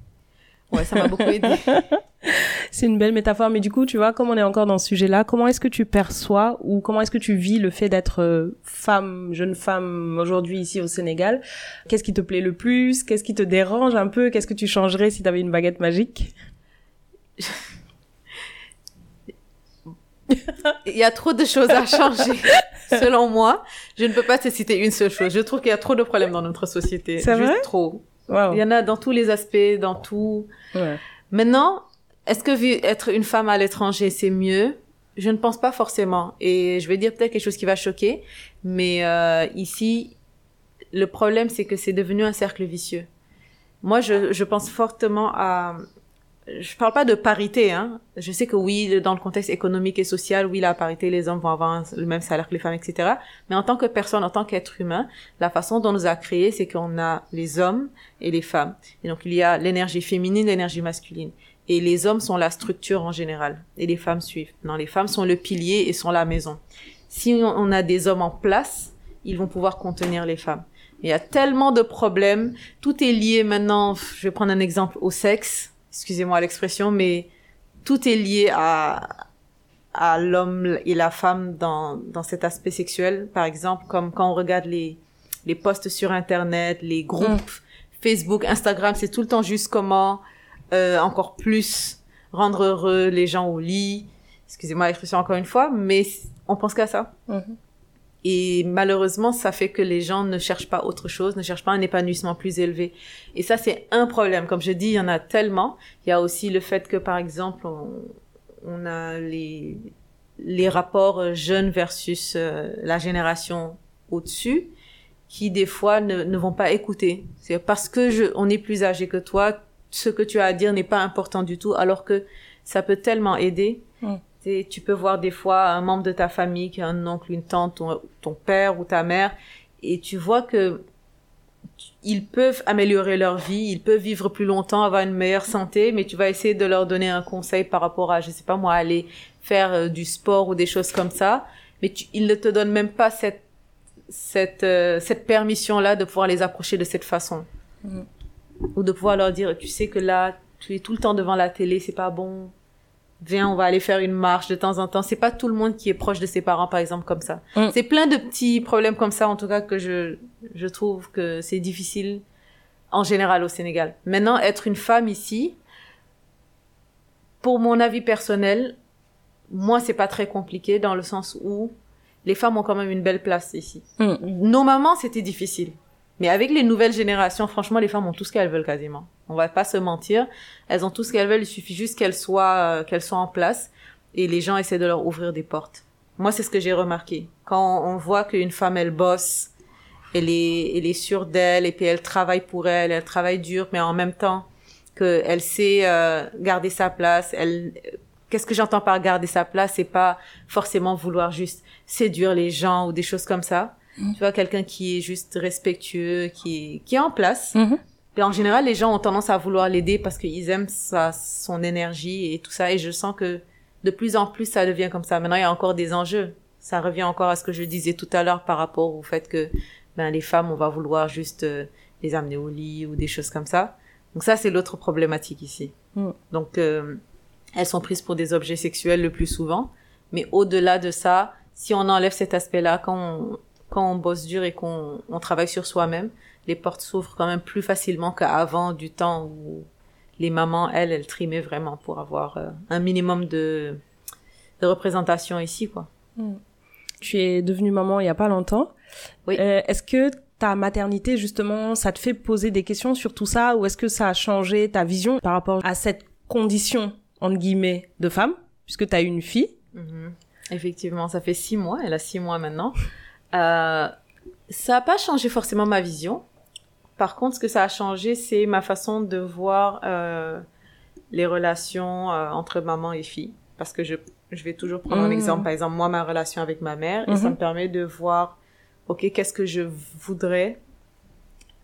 [0.72, 1.48] Ouais, ça m'a beaucoup aidé.
[2.70, 4.86] c'est une belle métaphore, mais du coup, tu vois, comme on est encore dans ce
[4.88, 8.22] sujet-là, comment est-ce que tu perçois ou comment est-ce que tu vis le fait d'être
[8.22, 11.40] euh, femme, jeune femme aujourd'hui ici au Sénégal?
[11.88, 13.04] Qu'est-ce qui te plaît le plus?
[13.04, 14.30] Qu'est-ce qui te dérange un peu?
[14.30, 16.34] Qu'est-ce que tu changerais si tu avais une baguette magique?
[20.86, 22.38] Il y a trop de choses à changer,
[22.88, 23.64] selon moi.
[23.98, 25.32] Je ne peux pas te citer une seule chose.
[25.32, 27.18] Je trouve qu'il y a trop de problèmes dans notre société.
[27.18, 27.60] C'est vrai?
[27.62, 28.02] trop.
[28.28, 30.46] Il y en a dans tous les aspects, dans tout.
[30.74, 30.96] Ouais.
[31.32, 31.82] Maintenant,
[32.26, 34.76] est-ce que être une femme à l'étranger, c'est mieux?
[35.16, 36.34] Je ne pense pas forcément.
[36.40, 38.22] Et je vais dire peut-être quelque chose qui va choquer,
[38.62, 40.16] mais euh, ici,
[40.92, 43.06] le problème, c'est que c'est devenu un cercle vicieux.
[43.82, 45.76] Moi, je, je pense fortement à
[46.58, 48.00] je parle pas de parité, hein.
[48.16, 51.38] Je sais que oui, dans le contexte économique et social, oui, la parité, les hommes
[51.38, 53.14] vont avoir le même salaire que les femmes, etc.
[53.48, 55.08] Mais en tant que personne, en tant qu'être humain,
[55.38, 57.88] la façon dont on nous a créés, c'est qu'on a les hommes
[58.20, 58.74] et les femmes.
[59.04, 61.30] Et donc, il y a l'énergie féminine, l'énergie masculine.
[61.68, 63.62] Et les hommes sont la structure en général.
[63.76, 64.52] Et les femmes suivent.
[64.64, 66.58] Non, les femmes sont le pilier et sont la maison.
[67.08, 70.64] Si on a des hommes en place, ils vont pouvoir contenir les femmes.
[71.02, 72.54] Il y a tellement de problèmes.
[72.80, 73.94] Tout est lié maintenant.
[73.94, 77.28] Je vais prendre un exemple au sexe excusez-moi l'expression, mais
[77.84, 79.08] tout est lié à,
[79.94, 83.28] à l'homme et la femme dans, dans cet aspect sexuel.
[83.32, 84.96] Par exemple, comme quand on regarde les,
[85.46, 87.50] les posts sur Internet, les groupes.
[88.02, 90.20] Facebook, Instagram, c'est tout le temps juste comment
[90.72, 92.00] euh, encore plus
[92.32, 94.06] rendre heureux les gens au lit.
[94.46, 96.06] Excusez-moi l'expression encore une fois, mais
[96.48, 97.12] on pense qu'à ça.
[97.28, 97.56] Mm-hmm.
[98.24, 101.72] Et malheureusement, ça fait que les gens ne cherchent pas autre chose, ne cherchent pas
[101.72, 102.92] un épanouissement plus élevé.
[103.34, 104.46] Et ça, c'est un problème.
[104.46, 105.78] Comme je dis, il y en a tellement.
[106.04, 107.66] Il y a aussi le fait que, par exemple,
[108.66, 109.78] on, a les,
[110.38, 113.76] les rapports jeunes versus euh, la génération
[114.10, 114.68] au-dessus,
[115.28, 117.24] qui des fois ne, ne vont pas écouter.
[117.40, 120.52] C'est parce que je, on est plus âgé que toi, ce que tu as à
[120.52, 122.26] dire n'est pas important du tout, alors que
[122.64, 123.80] ça peut tellement aider.
[124.02, 127.32] Mm tu peux voir des fois un membre de ta famille qui a un oncle,
[127.32, 127.82] une tante,
[128.20, 129.32] ton, père ou ta mère,
[129.82, 130.82] et tu vois que
[132.02, 136.04] ils peuvent améliorer leur vie, ils peuvent vivre plus longtemps, avoir une meilleure santé, mais
[136.04, 138.74] tu vas essayer de leur donner un conseil par rapport à, je sais pas moi,
[138.74, 139.06] aller
[139.42, 141.46] faire euh, du sport ou des choses comme ça,
[141.82, 143.42] mais tu, ils ne te donnent même pas cette
[144.08, 147.44] cette euh, cette permission là de pouvoir les approcher de cette façon,
[147.84, 148.00] mm.
[148.76, 151.36] ou de pouvoir leur dire, tu sais que là, tu es tout le temps devant
[151.36, 152.50] la télé, c'est pas bon,
[153.22, 155.02] viens, on va aller faire une marche de temps en temps.
[155.02, 157.40] C'est pas tout le monde qui est proche de ses parents, par exemple, comme ça.
[157.56, 157.68] Mm.
[157.72, 160.16] C'est plein de petits problèmes comme ça, en tout cas, que je,
[160.54, 162.20] je trouve que c'est difficile
[162.90, 163.94] en général au Sénégal.
[164.06, 165.54] Maintenant, être une femme ici,
[167.42, 168.76] pour mon avis personnel,
[169.50, 171.70] moi, c'est pas très compliqué dans le sens où
[172.24, 173.82] les femmes ont quand même une belle place ici.
[173.98, 174.14] Mm.
[174.22, 175.72] Nos mamans, c'était difficile.
[176.20, 179.08] Mais avec les nouvelles générations, franchement, les femmes ont tout ce qu'elles veulent quasiment.
[179.28, 180.26] On va pas se mentir.
[180.68, 181.42] Elles ont tout ce qu'elles veulent.
[181.42, 183.70] Il suffit juste qu'elles soient, euh, qu'elles soient en place.
[184.14, 185.84] Et les gens essaient de leur ouvrir des portes.
[186.18, 187.28] Moi, c'est ce que j'ai remarqué.
[187.46, 189.50] Quand on voit qu'une femme, elle bosse,
[190.14, 193.68] elle est, elle est sûre d'elle, et puis elle travaille pour elle, elle travaille dur,
[193.72, 194.46] mais en même temps,
[194.94, 197.32] qu'elle sait euh, garder sa place.
[197.32, 197.72] Elle,
[198.28, 199.72] qu'est-ce que j'entends par garder sa place?
[199.76, 203.76] C'est pas forcément vouloir juste séduire les gens ou des choses comme ça.
[204.14, 207.54] Tu vois, quelqu'un qui est juste respectueux, qui est, qui est en place.
[207.54, 207.78] Mm-hmm.
[208.16, 211.62] Et en général, les gens ont tendance à vouloir l'aider parce qu'ils aiment sa, son
[211.62, 212.70] énergie et tout ça.
[212.72, 213.40] Et je sens que
[213.84, 215.20] de plus en plus, ça devient comme ça.
[215.20, 216.34] Maintenant, il y a encore des enjeux.
[216.58, 219.28] Ça revient encore à ce que je disais tout à l'heure par rapport au fait
[219.28, 219.48] que
[219.96, 221.64] ben, les femmes, on va vouloir juste euh,
[222.02, 223.78] les amener au lit ou des choses comme ça.
[224.14, 225.72] Donc ça, c'est l'autre problématique ici.
[225.94, 226.10] Mm.
[226.32, 226.96] Donc, euh,
[227.56, 229.70] elles sont prises pour des objets sexuels le plus souvent.
[230.12, 233.38] Mais au-delà de ça, si on enlève cet aspect-là, quand on,
[233.70, 236.10] quand on bosse dur et qu'on on travaille sur soi-même,
[236.46, 239.64] les portes s'ouvrent quand même plus facilement qu'avant du temps où
[240.18, 243.78] les mamans, elles, elles trimaient vraiment pour avoir euh, un minimum de,
[244.60, 245.88] de représentation ici, quoi.
[246.16, 246.34] Hmm.
[247.00, 248.72] Tu es devenue maman il y a pas longtemps.
[249.26, 249.36] Oui.
[249.40, 253.56] Euh, est-ce que ta maternité, justement, ça te fait poser des questions sur tout ça
[253.56, 257.90] ou est-ce que ça a changé ta vision par rapport à cette condition, entre guillemets,
[258.00, 258.34] de femme,
[258.66, 259.50] puisque tu as une fille?
[259.74, 260.10] Mm-hmm.
[260.52, 261.78] Effectivement, ça fait six mois.
[261.84, 262.74] Elle a six mois maintenant.
[263.34, 263.88] Euh,
[264.48, 266.22] ça n'a pas changé forcément ma vision.
[266.96, 270.40] Par contre, ce que ça a changé, c'est ma façon de voir euh,
[271.12, 273.32] les relations euh, entre maman et fille.
[273.56, 273.94] Parce que je,
[274.30, 275.12] je vais toujours prendre un Mhm.
[275.12, 275.42] exemple.
[275.44, 277.08] Par exemple, moi, ma relation avec ma mère.
[277.08, 277.30] Et ça Mhm.
[277.30, 278.36] me permet de voir,
[278.88, 280.60] OK, qu'est-ce que je voudrais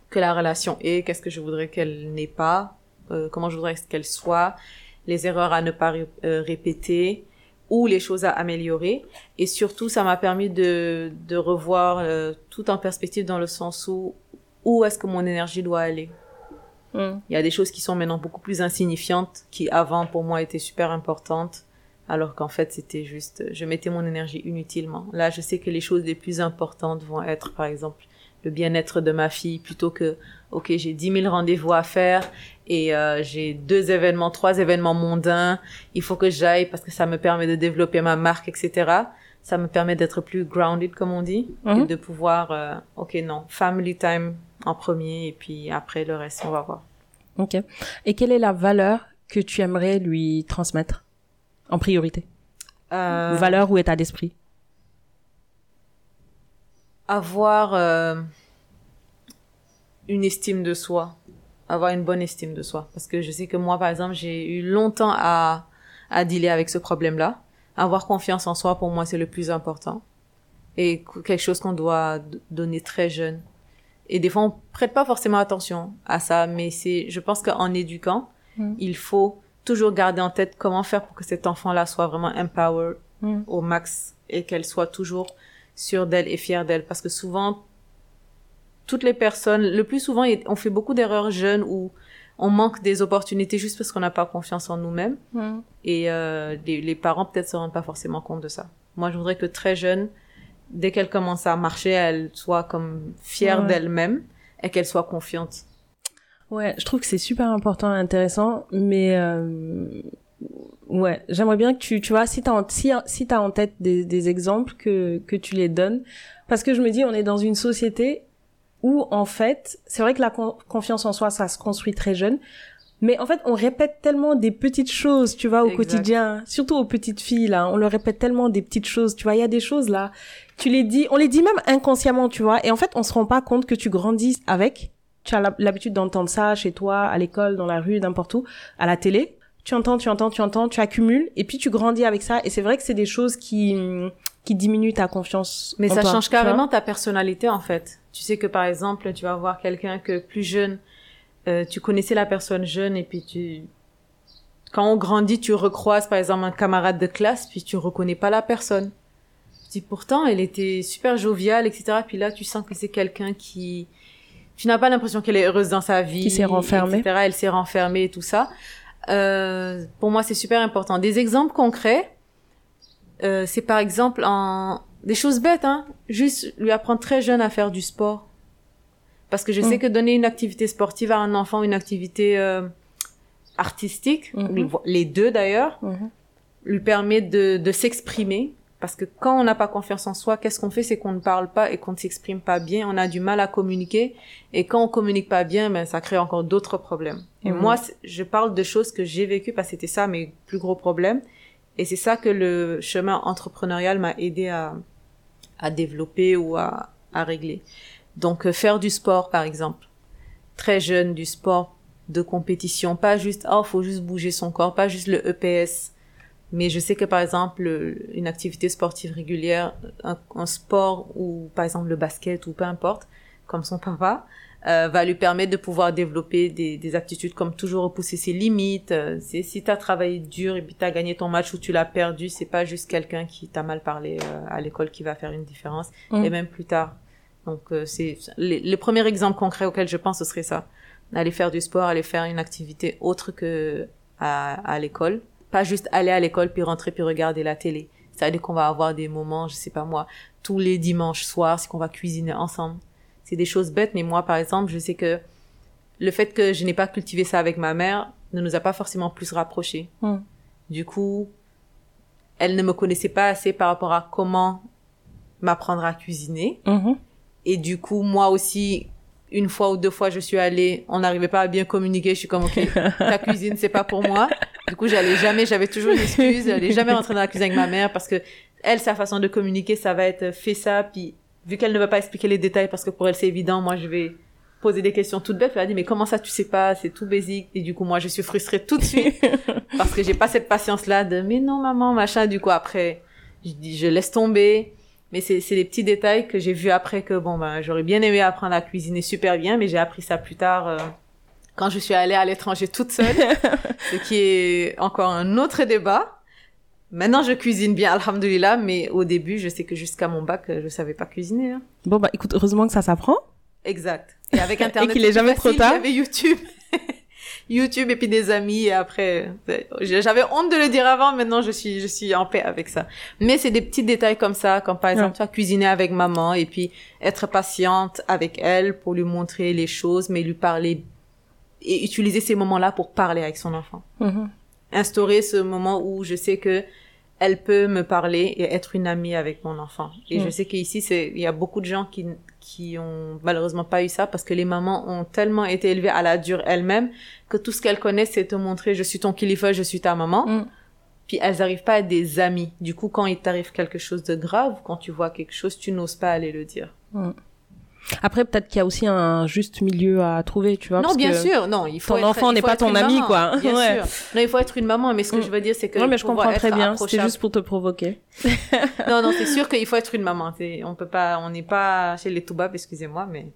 [0.09, 2.77] que la relation ait, qu'est-ce que je voudrais qu'elle n'ait pas,
[3.11, 4.55] euh, comment je voudrais qu'elle soit,
[5.07, 7.26] les erreurs à ne pas ré- euh, répéter
[7.71, 9.05] ou les choses à améliorer.
[9.39, 13.89] Et surtout, ça m'a permis de, de revoir euh, tout en perspective dans le sens
[13.89, 14.15] où
[14.67, 16.11] où est-ce que mon énergie doit aller.
[16.93, 17.21] Mm.
[17.31, 20.43] Il y a des choses qui sont maintenant beaucoup plus insignifiantes, qui avant pour moi
[20.43, 21.65] étaient super importantes,
[22.09, 25.07] alors qu'en fait c'était juste, je mettais mon énergie inutilement.
[25.13, 28.07] Là, je sais que les choses les plus importantes vont être, par exemple,
[28.43, 30.17] le bien-être de ma fille, plutôt que,
[30.51, 32.29] ok, j'ai 10 000 rendez-vous à faire
[32.67, 35.59] et euh, j'ai deux événements, trois événements mondains,
[35.95, 39.03] il faut que j'aille parce que ça me permet de développer ma marque, etc.
[39.43, 41.83] Ça me permet d'être plus grounded, comme on dit, Mhm.
[41.83, 46.43] et de pouvoir, euh, ok, non, family time en premier et puis après le reste,
[46.45, 46.83] on va voir.
[47.39, 47.57] Ok.
[48.07, 51.05] Et quelle est la valeur que tu aimerais lui transmettre
[51.69, 52.25] en priorité?
[52.93, 54.33] Euh, Valeur ou état d'esprit?
[57.09, 57.75] Avoir
[60.09, 61.17] une estime de soi,
[61.69, 62.89] avoir une bonne estime de soi.
[62.95, 65.67] Parce que je sais que moi, par exemple, j'ai eu longtemps à,
[66.11, 67.41] à dealer avec ce problème-là.
[67.77, 70.03] Avoir confiance en soi, pour moi, c'est le plus important.
[70.77, 73.41] Et qu- quelque chose qu'on doit donner très jeune.
[74.09, 77.73] Et des fois, on prête pas forcément attention à ça, mais c'est, je pense qu'en
[77.75, 78.75] éduquant, Mm.
[78.79, 82.97] il faut toujours garder en tête comment faire pour que cet enfant-là soit vraiment empowered
[83.21, 83.43] Mm.
[83.47, 85.27] au max et qu'elle soit toujours
[85.75, 86.85] sûre d'elle et fière d'elle.
[86.87, 87.65] Parce que souvent,
[88.87, 91.91] toutes les personnes, le plus souvent, on fait beaucoup d'erreurs jeunes où
[92.39, 95.17] on manque des opportunités juste parce qu'on n'a pas confiance en nous-mêmes.
[95.33, 95.59] Mm.
[95.85, 98.69] Et euh, les, les parents peut-être se rendent pas forcément compte de ça.
[98.97, 100.09] Moi, je voudrais que très jeune,
[100.71, 103.67] dès qu'elle commence à marcher, elle soit comme fière Ouais.
[103.67, 104.23] d'elle-même
[104.63, 105.65] et qu'elle soit confiante.
[106.51, 109.89] Ouais, je trouve que c'est super important et intéressant, mais euh,
[110.89, 113.75] ouais, j'aimerais bien que tu, tu vois, si t'as en, si, si t'as en tête
[113.81, 116.03] des, des exemples que que tu les donnes,
[116.49, 118.23] parce que je me dis, on est dans une société
[118.87, 122.15] où en fait, c'est vrai que la con- confiance en soi, ça se construit très
[122.15, 122.39] jeune,
[123.01, 125.77] mais en fait, on répète tellement des petites choses, tu vois, au Exact.
[125.77, 129.35] quotidien, surtout aux petites filles là, on leur répète tellement des petites choses, tu vois,
[129.35, 130.13] il y a des choses là,
[130.57, 133.13] tu les dis, on les dit même inconsciemment, tu vois, et en fait, on se
[133.13, 134.91] rend pas compte que tu grandis avec
[135.25, 138.45] tu as l'hab- l'habitude d'entendre ça chez toi, à l'école, dans la rue, n'importe où,
[138.79, 139.37] à la télé.
[139.65, 142.41] Tu entends, tu entends, tu entends, tu accumules, et puis tu grandis avec ça.
[142.45, 143.75] Et c'est vrai que c'est des choses qui
[144.45, 145.75] qui diminuent ta confiance.
[145.81, 147.99] Mais en ça toi, change carrément ta personnalité en fait.
[148.17, 150.79] Tu sais que par exemple, tu vas voir quelqu'un que plus jeune,
[151.49, 153.65] euh, tu connaissais la personne jeune et puis tu,
[154.73, 158.31] quand on grandit, tu recroises par exemple un camarade de classe puis tu reconnais pas
[158.31, 158.91] la personne.
[159.65, 161.99] Tu dis pourtant elle était super joviale etc.
[162.07, 163.87] Puis là tu sens que c'est quelqu'un qui,
[164.57, 166.23] tu n'as pas l'impression qu'elle est heureuse dans sa vie.
[166.23, 167.01] Qui s'est renfermée.
[167.01, 167.17] etc.
[167.23, 168.49] Elle s'est renfermée et tout ça.
[169.11, 170.99] Euh, pour moi c'est super important.
[170.99, 172.11] Des exemples concrets.
[173.23, 175.87] Euh, c'est par exemple en des choses bêtes, hein.
[176.11, 178.29] Juste lui apprendre très jeune à faire du sport.
[179.31, 179.81] Parce que je sais Mm.
[179.81, 182.63] que donner une activité sportive à un enfant, une activité euh,
[183.59, 184.69] artistique, Mhm.
[184.85, 186.11] les deux d'ailleurs, Mhm.
[186.65, 188.53] lui permet de, de s'exprimer.
[188.79, 190.83] Parce que quand on n'a pas confiance en soi, qu'est-ce qu'on fait?
[190.83, 192.87] C'est qu'on ne parle pas et qu'on ne s'exprime pas bien.
[192.87, 194.15] On a du mal à communiquer.
[194.53, 197.23] Et quand on communique pas bien, ben, ça crée encore d'autres problèmes.
[197.45, 197.59] Et Mhm.
[197.59, 200.75] moi, je parle de choses que j'ai vécues parce que c'était ça mes plus gros
[200.75, 201.23] problèmes.
[201.79, 204.75] Et c'est ça que le chemin entrepreneurial m'a aidé à,
[205.59, 207.63] à développer ou à, à régler.
[208.17, 209.89] Donc, euh, faire du sport, par exemple.
[210.57, 211.77] Très jeune, du sport
[212.09, 212.97] de compétition.
[212.97, 214.75] Pas juste, oh, faut juste bouger son corps.
[214.75, 215.93] Pas juste le EPS.
[216.53, 221.51] Mais je sais que, par exemple, le- une activité sportive régulière, un, un sport ou,
[221.55, 223.09] par exemple, le basket ou peu importe,
[223.47, 224.27] comme son papa,
[224.67, 228.91] euh, va lui permettre de pouvoir développer des, des aptitudes comme toujours repousser ses limites.
[228.91, 231.85] Euh, c'est si t'as travaillé dur et puis t'as gagné ton match ou tu l'as
[231.85, 235.31] perdu, c'est pas juste quelqu'un qui t'a mal parlé euh, à l'école qui va faire
[235.31, 235.91] une différence.
[236.11, 236.25] Mm.
[236.25, 236.97] Et même plus tard.
[237.45, 240.67] Donc euh, c'est les, les premiers exemples concrets auxquels je pense ce serait ça.
[241.15, 243.87] Aller faire du sport, aller faire une activité autre que
[244.19, 245.21] à, à l'école.
[245.53, 247.89] Pas juste aller à l'école puis rentrer puis regarder la télé.
[248.11, 250.07] C'est-à-dire qu'on va avoir des moments, je sais pas moi,
[250.43, 252.81] tous les dimanches soirs, c'est qu'on va cuisiner ensemble.
[253.27, 255.19] C'est des choses bêtes, mais moi, par exemple, je sais que
[255.99, 258.73] le fait que je n'ai pas cultivé ça avec ma mère ne nous a pas
[258.73, 259.91] forcément plus rapprochés.
[260.01, 260.17] Mm.
[260.71, 261.29] Du coup,
[262.39, 264.63] elle ne me connaissait pas assez par rapport à comment
[265.41, 266.61] m'apprendre à cuisiner.
[266.67, 266.97] Mhm.
[267.45, 268.87] Et du coup, moi aussi,
[269.31, 272.11] une fois ou deux fois, je suis allée, on n'arrivait pas à bien communiquer.
[272.11, 272.59] Je suis comme, OK,
[272.99, 274.29] ta cuisine, c'est pas pour moi.
[274.69, 276.47] Du coup, j'allais jamais, j'avais toujours une excuse.
[276.47, 278.21] J'allais jamais rentrer dans la cuisine avec ma mère parce que
[278.63, 281.15] elle, sa façon de communiquer, ça va être fait ça, puis
[281.47, 283.77] vu qu'elle ne va pas expliquer les détails parce que pour elle c'est évident, moi
[283.77, 284.17] je vais
[284.61, 285.53] poser des questions toutes bêtes.
[285.55, 287.49] Elle a dit mais comment ça tu sais pas, c'est tout basique.
[287.55, 289.25] Et du coup moi je suis frustrée tout de suite
[289.79, 292.27] parce que j'ai pas cette patience là de mais non maman machin.
[292.27, 293.03] Du coup après
[293.45, 294.73] je dis je laisse tomber.
[295.13, 298.03] Mais c'est c'est des petits détails que j'ai vu après que bon ben j'aurais bien
[298.03, 300.67] aimé apprendre à cuisiner super bien, mais j'ai appris ça plus tard.
[300.67, 300.79] euh,
[301.55, 303.17] quand je suis allée à l'étranger toute seule,
[303.91, 306.16] ce qui est encore un autre débat.
[306.93, 310.69] Maintenant, je cuisine bien, alhamdoulilah, mais au début, je sais que jusqu'à mon bac, je
[310.69, 311.53] savais pas cuisiner.
[311.53, 311.63] hein.
[311.85, 313.17] Bon, bah écoute, heureusement que ça s'apprend.
[313.65, 314.17] Exact.
[314.33, 315.73] Et avec Internet, qu'il est jamais trop tard.
[315.75, 316.39] J'avais YouTube.
[317.49, 319.31] YouTube et puis des amis et après,
[319.81, 322.87] j'avais honte de le dire avant, maintenant je suis, je suis en paix avec ça.
[323.21, 325.29] Mais c'est des petits détails comme ça, comme par exemple, Ouais.
[325.29, 326.71] cuisiner avec maman et puis
[327.01, 330.83] être patiente avec elle pour lui montrer les choses, mais lui parler
[331.63, 333.83] et utiliser ces moments-là pour parler avec son enfant.
[334.01, 334.29] Mhm.
[334.73, 336.65] Instaurer ce moment où je sais que
[337.19, 339.91] elle peut me parler et être une amie avec mon enfant.
[340.11, 340.25] Et Mm.
[340.25, 342.05] je sais qu'ici, c'est, il y a beaucoup de gens qui,
[342.41, 346.03] qui ont malheureusement pas eu ça parce que les mamans ont tellement été élevées à
[346.03, 346.91] la dure elles-mêmes
[347.31, 349.95] que tout ce qu'elles connaissent, c'est te montrer je suis ton kilifa, je suis ta
[349.95, 350.27] maman.
[350.27, 350.47] Mm.
[351.09, 352.51] Puis elles arrivent pas à être des amies.
[352.61, 355.73] Du coup, quand il t'arrive quelque chose de grave, quand tu vois quelque chose, tu
[355.73, 356.75] n'oses pas aller le dire.
[358.03, 360.79] Après, peut-être qu'il y a aussi un juste milieu à trouver, tu vois.
[360.79, 362.95] non, parce bien que- sûr, non, il faut ton être- enfant n'est pas ton ami,
[362.95, 363.37] maman, quoi.
[363.41, 363.75] Bien Ouais.
[363.77, 363.85] sûr.
[364.15, 365.23] Non, il faut être une maman, mais ce que Mm.
[365.23, 366.75] je veux dire, c'est que Ouais, mais je comprends très bien.
[366.77, 368.01] C'est juste pour te provoquer.
[368.89, 370.33] non, non, c'est sûr qu'il faut être une maman.
[370.65, 373.27] On peut pas, on n'est pas chez les Toubab, excusez-moi, mais,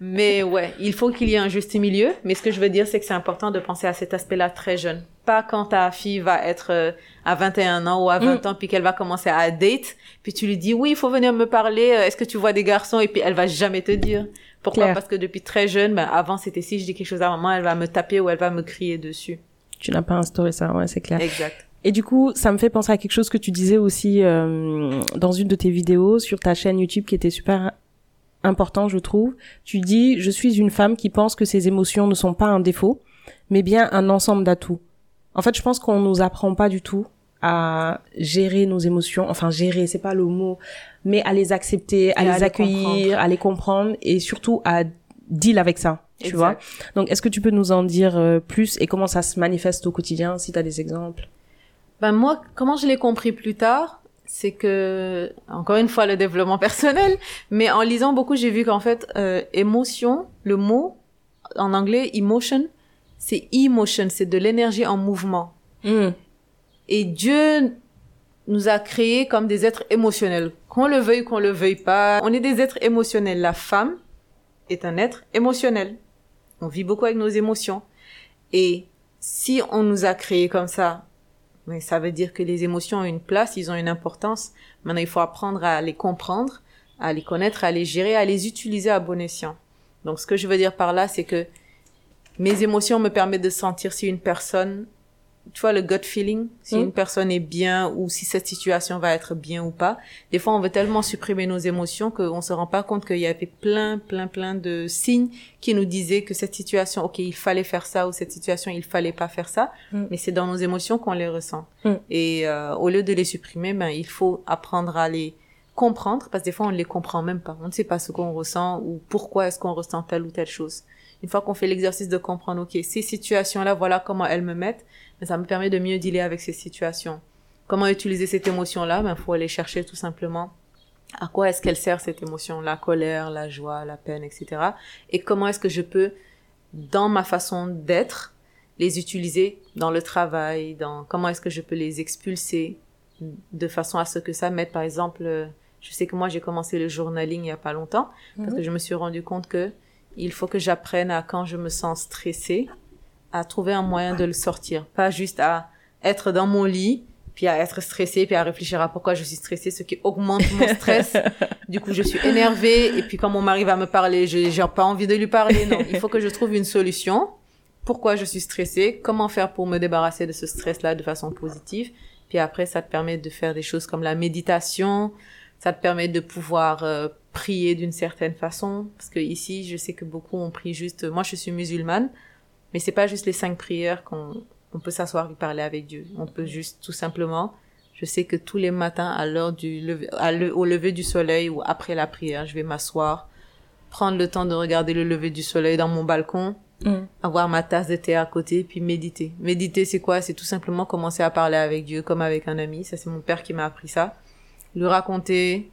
[0.00, 2.08] mais ouais, il faut qu'il y ait un juste milieu.
[2.24, 4.50] Mais ce que je veux dire, c'est que c'est important de penser à cet aspect-là
[4.50, 5.04] très jeune.
[5.24, 6.90] Pas quand ta fille va être euh,
[7.24, 10.46] à 21 ans ou à 20 ans, puis qu'elle va commencer à date, puis tu
[10.46, 13.00] lui dis, oui, il faut venir me parler, euh, est-ce que tu vois des garçons?
[13.00, 14.26] Et puis elle va jamais te dire.
[14.62, 14.88] Pourquoi?
[14.88, 17.52] Parce que depuis très jeune, ben, avant, c'était si je dis quelque chose à maman,
[17.52, 19.40] elle va me taper ou elle va me crier dessus.
[19.80, 21.20] Tu n'as pas instauré ça, ouais, c'est clair.
[21.20, 21.66] Exact.
[21.82, 25.02] Et du coup, ça me fait penser à quelque chose que tu disais aussi euh,
[25.16, 27.72] dans une de tes vidéos sur ta chaîne YouTube qui était super
[28.44, 29.34] important, je trouve.
[29.64, 32.60] Tu dis, je suis une femme qui pense que ses émotions ne sont pas un
[32.60, 33.02] défaut,
[33.50, 34.80] mais bien un ensemble d'atouts.
[35.34, 37.06] En fait, je pense qu'on nous apprend pas du tout
[37.42, 40.58] à gérer nos émotions, enfin gérer, c'est pas le mot,
[41.04, 43.18] mais à les accepter, à les accueillir, comprendre.
[43.18, 44.84] à les comprendre et surtout à
[45.28, 46.36] deal avec ça, tu Exact.
[46.38, 46.56] vois.
[46.94, 49.86] Donc, est-ce que tu peux nous en dire euh, plus et comment ça se manifeste
[49.86, 51.28] au quotidien, si tu as des exemples?
[52.00, 56.58] Ben moi, comment je l'ai compris plus tard, c'est que encore une fois le développement
[56.66, 57.16] personnel,
[57.50, 60.96] mais en lisant beaucoup, j'ai vu qu'en fait euh, émotion, le mot
[61.56, 62.66] en anglais emotion,
[63.18, 65.52] c'est emotion, c'est de l'énergie en mouvement.
[66.94, 67.74] Et Dieu
[68.48, 72.20] nous a créés comme des êtres émotionnels, qu'on le veuille, qu'on le veuille pas.
[72.22, 73.40] On est des êtres émotionnels.
[73.40, 73.96] La femme
[74.68, 75.96] est un être émotionnel.
[76.60, 77.80] On vit beaucoup avec nos émotions.
[78.52, 78.84] Et
[79.20, 81.06] si on nous a créés comme ça,
[81.66, 84.52] mais ça veut dire que les émotions ont une place, ils ont une importance.
[84.84, 86.60] Maintenant, il faut apprendre à les comprendre,
[87.00, 89.56] à les connaître, à les gérer, à les utiliser à bon escient.
[90.04, 91.46] Donc, ce que je veux dire par là, c'est que
[92.38, 94.86] mes émotions me permettent de sentir si une personne,
[95.52, 96.82] tu vois, le gut feeling, si Mm.
[96.82, 99.98] une personne est bien ou si cette situation va être bien ou pas.
[100.30, 103.26] Des fois, on veut tellement supprimer nos émotions qu'on se rend pas compte qu'il y
[103.26, 105.28] avait plein, plein, plein de signes
[105.60, 108.84] qui nous disaient que cette situation, ok, il fallait faire ça ou cette situation, il
[108.84, 109.72] fallait pas faire ça.
[109.92, 110.04] Mm.
[110.10, 111.66] Mais c'est dans nos émotions qu'on les ressent.
[111.84, 111.92] Mm.
[112.10, 115.34] Et euh, au lieu de les supprimer, ben, il faut apprendre à les
[115.74, 117.56] comprendre parce que des fois, on ne les comprend même pas.
[117.62, 120.46] On ne sait pas ce qu'on ressent ou pourquoi est-ce qu'on ressent telle ou telle
[120.46, 120.82] chose.
[121.22, 124.84] Une fois qu'on fait l'exercice de comprendre, ok, ces situations-là, voilà comment elles me mettent,
[125.22, 127.20] ça me permet de mieux dealer avec ces situations.
[127.66, 129.02] Comment utiliser cette émotion-là?
[129.02, 130.52] Ben, faut aller chercher tout simplement
[131.20, 134.70] à quoi est-ce qu'elle sert cette émotion, la colère, la joie, la peine, etc.
[135.10, 136.12] Et comment est-ce que je peux,
[136.72, 138.34] dans ma façon d'être,
[138.78, 142.78] les utiliser dans le travail, dans comment est-ce que je peux les expulser
[143.20, 144.72] de façon à ce que ça m'aide?
[144.72, 148.08] Par exemple, je sais que moi j'ai commencé le journaling il y a pas longtemps
[148.36, 149.72] parce que je me suis rendu compte que
[150.16, 152.68] il faut que j'apprenne à quand je me sens stressée,
[153.32, 155.68] à trouver un moyen de le sortir, pas juste à
[156.02, 159.36] être dans mon lit puis à être stressée puis à réfléchir à pourquoi je suis
[159.36, 161.16] stressée, ce qui augmente mon stress.
[161.68, 164.64] du coup, je suis énervée et puis quand mon mari va me parler, je j'ai
[164.74, 165.66] pas envie de lui parler.
[165.66, 167.30] Non, il faut que je trouve une solution.
[167.84, 171.90] Pourquoi je suis stressée Comment faire pour me débarrasser de ce stress-là de façon positive
[172.28, 175.12] Puis après, ça te permet de faire des choses comme la méditation.
[175.58, 178.88] Ça te permet de pouvoir euh, prier d'une certaine façon.
[178.96, 181.04] Parce que ici, je sais que beaucoup ont pris juste.
[181.04, 182.10] Moi, je suis musulmane,
[182.72, 184.42] mais c'est pas juste les cinq prières qu'on
[184.74, 186.06] on peut s'asseoir et parler avec Dieu.
[186.18, 187.52] On peut juste tout simplement.
[187.94, 191.02] Je sais que tous les matins, à l'heure du lever, à le- au lever du
[191.02, 193.28] soleil ou après la prière, je vais m'asseoir,
[193.90, 196.54] prendre le temps de regarder le lever du soleil dans mon balcon,
[196.84, 197.06] Mm.
[197.22, 199.30] avoir ma tasse de thé à côté, puis méditer.
[199.38, 200.20] Méditer, c'est quoi?
[200.20, 202.82] C'est tout simplement commencer à parler avec Dieu comme avec un ami.
[202.84, 204.14] Ça, c'est mon père qui m'a appris ça.
[204.74, 205.70] lui raconter,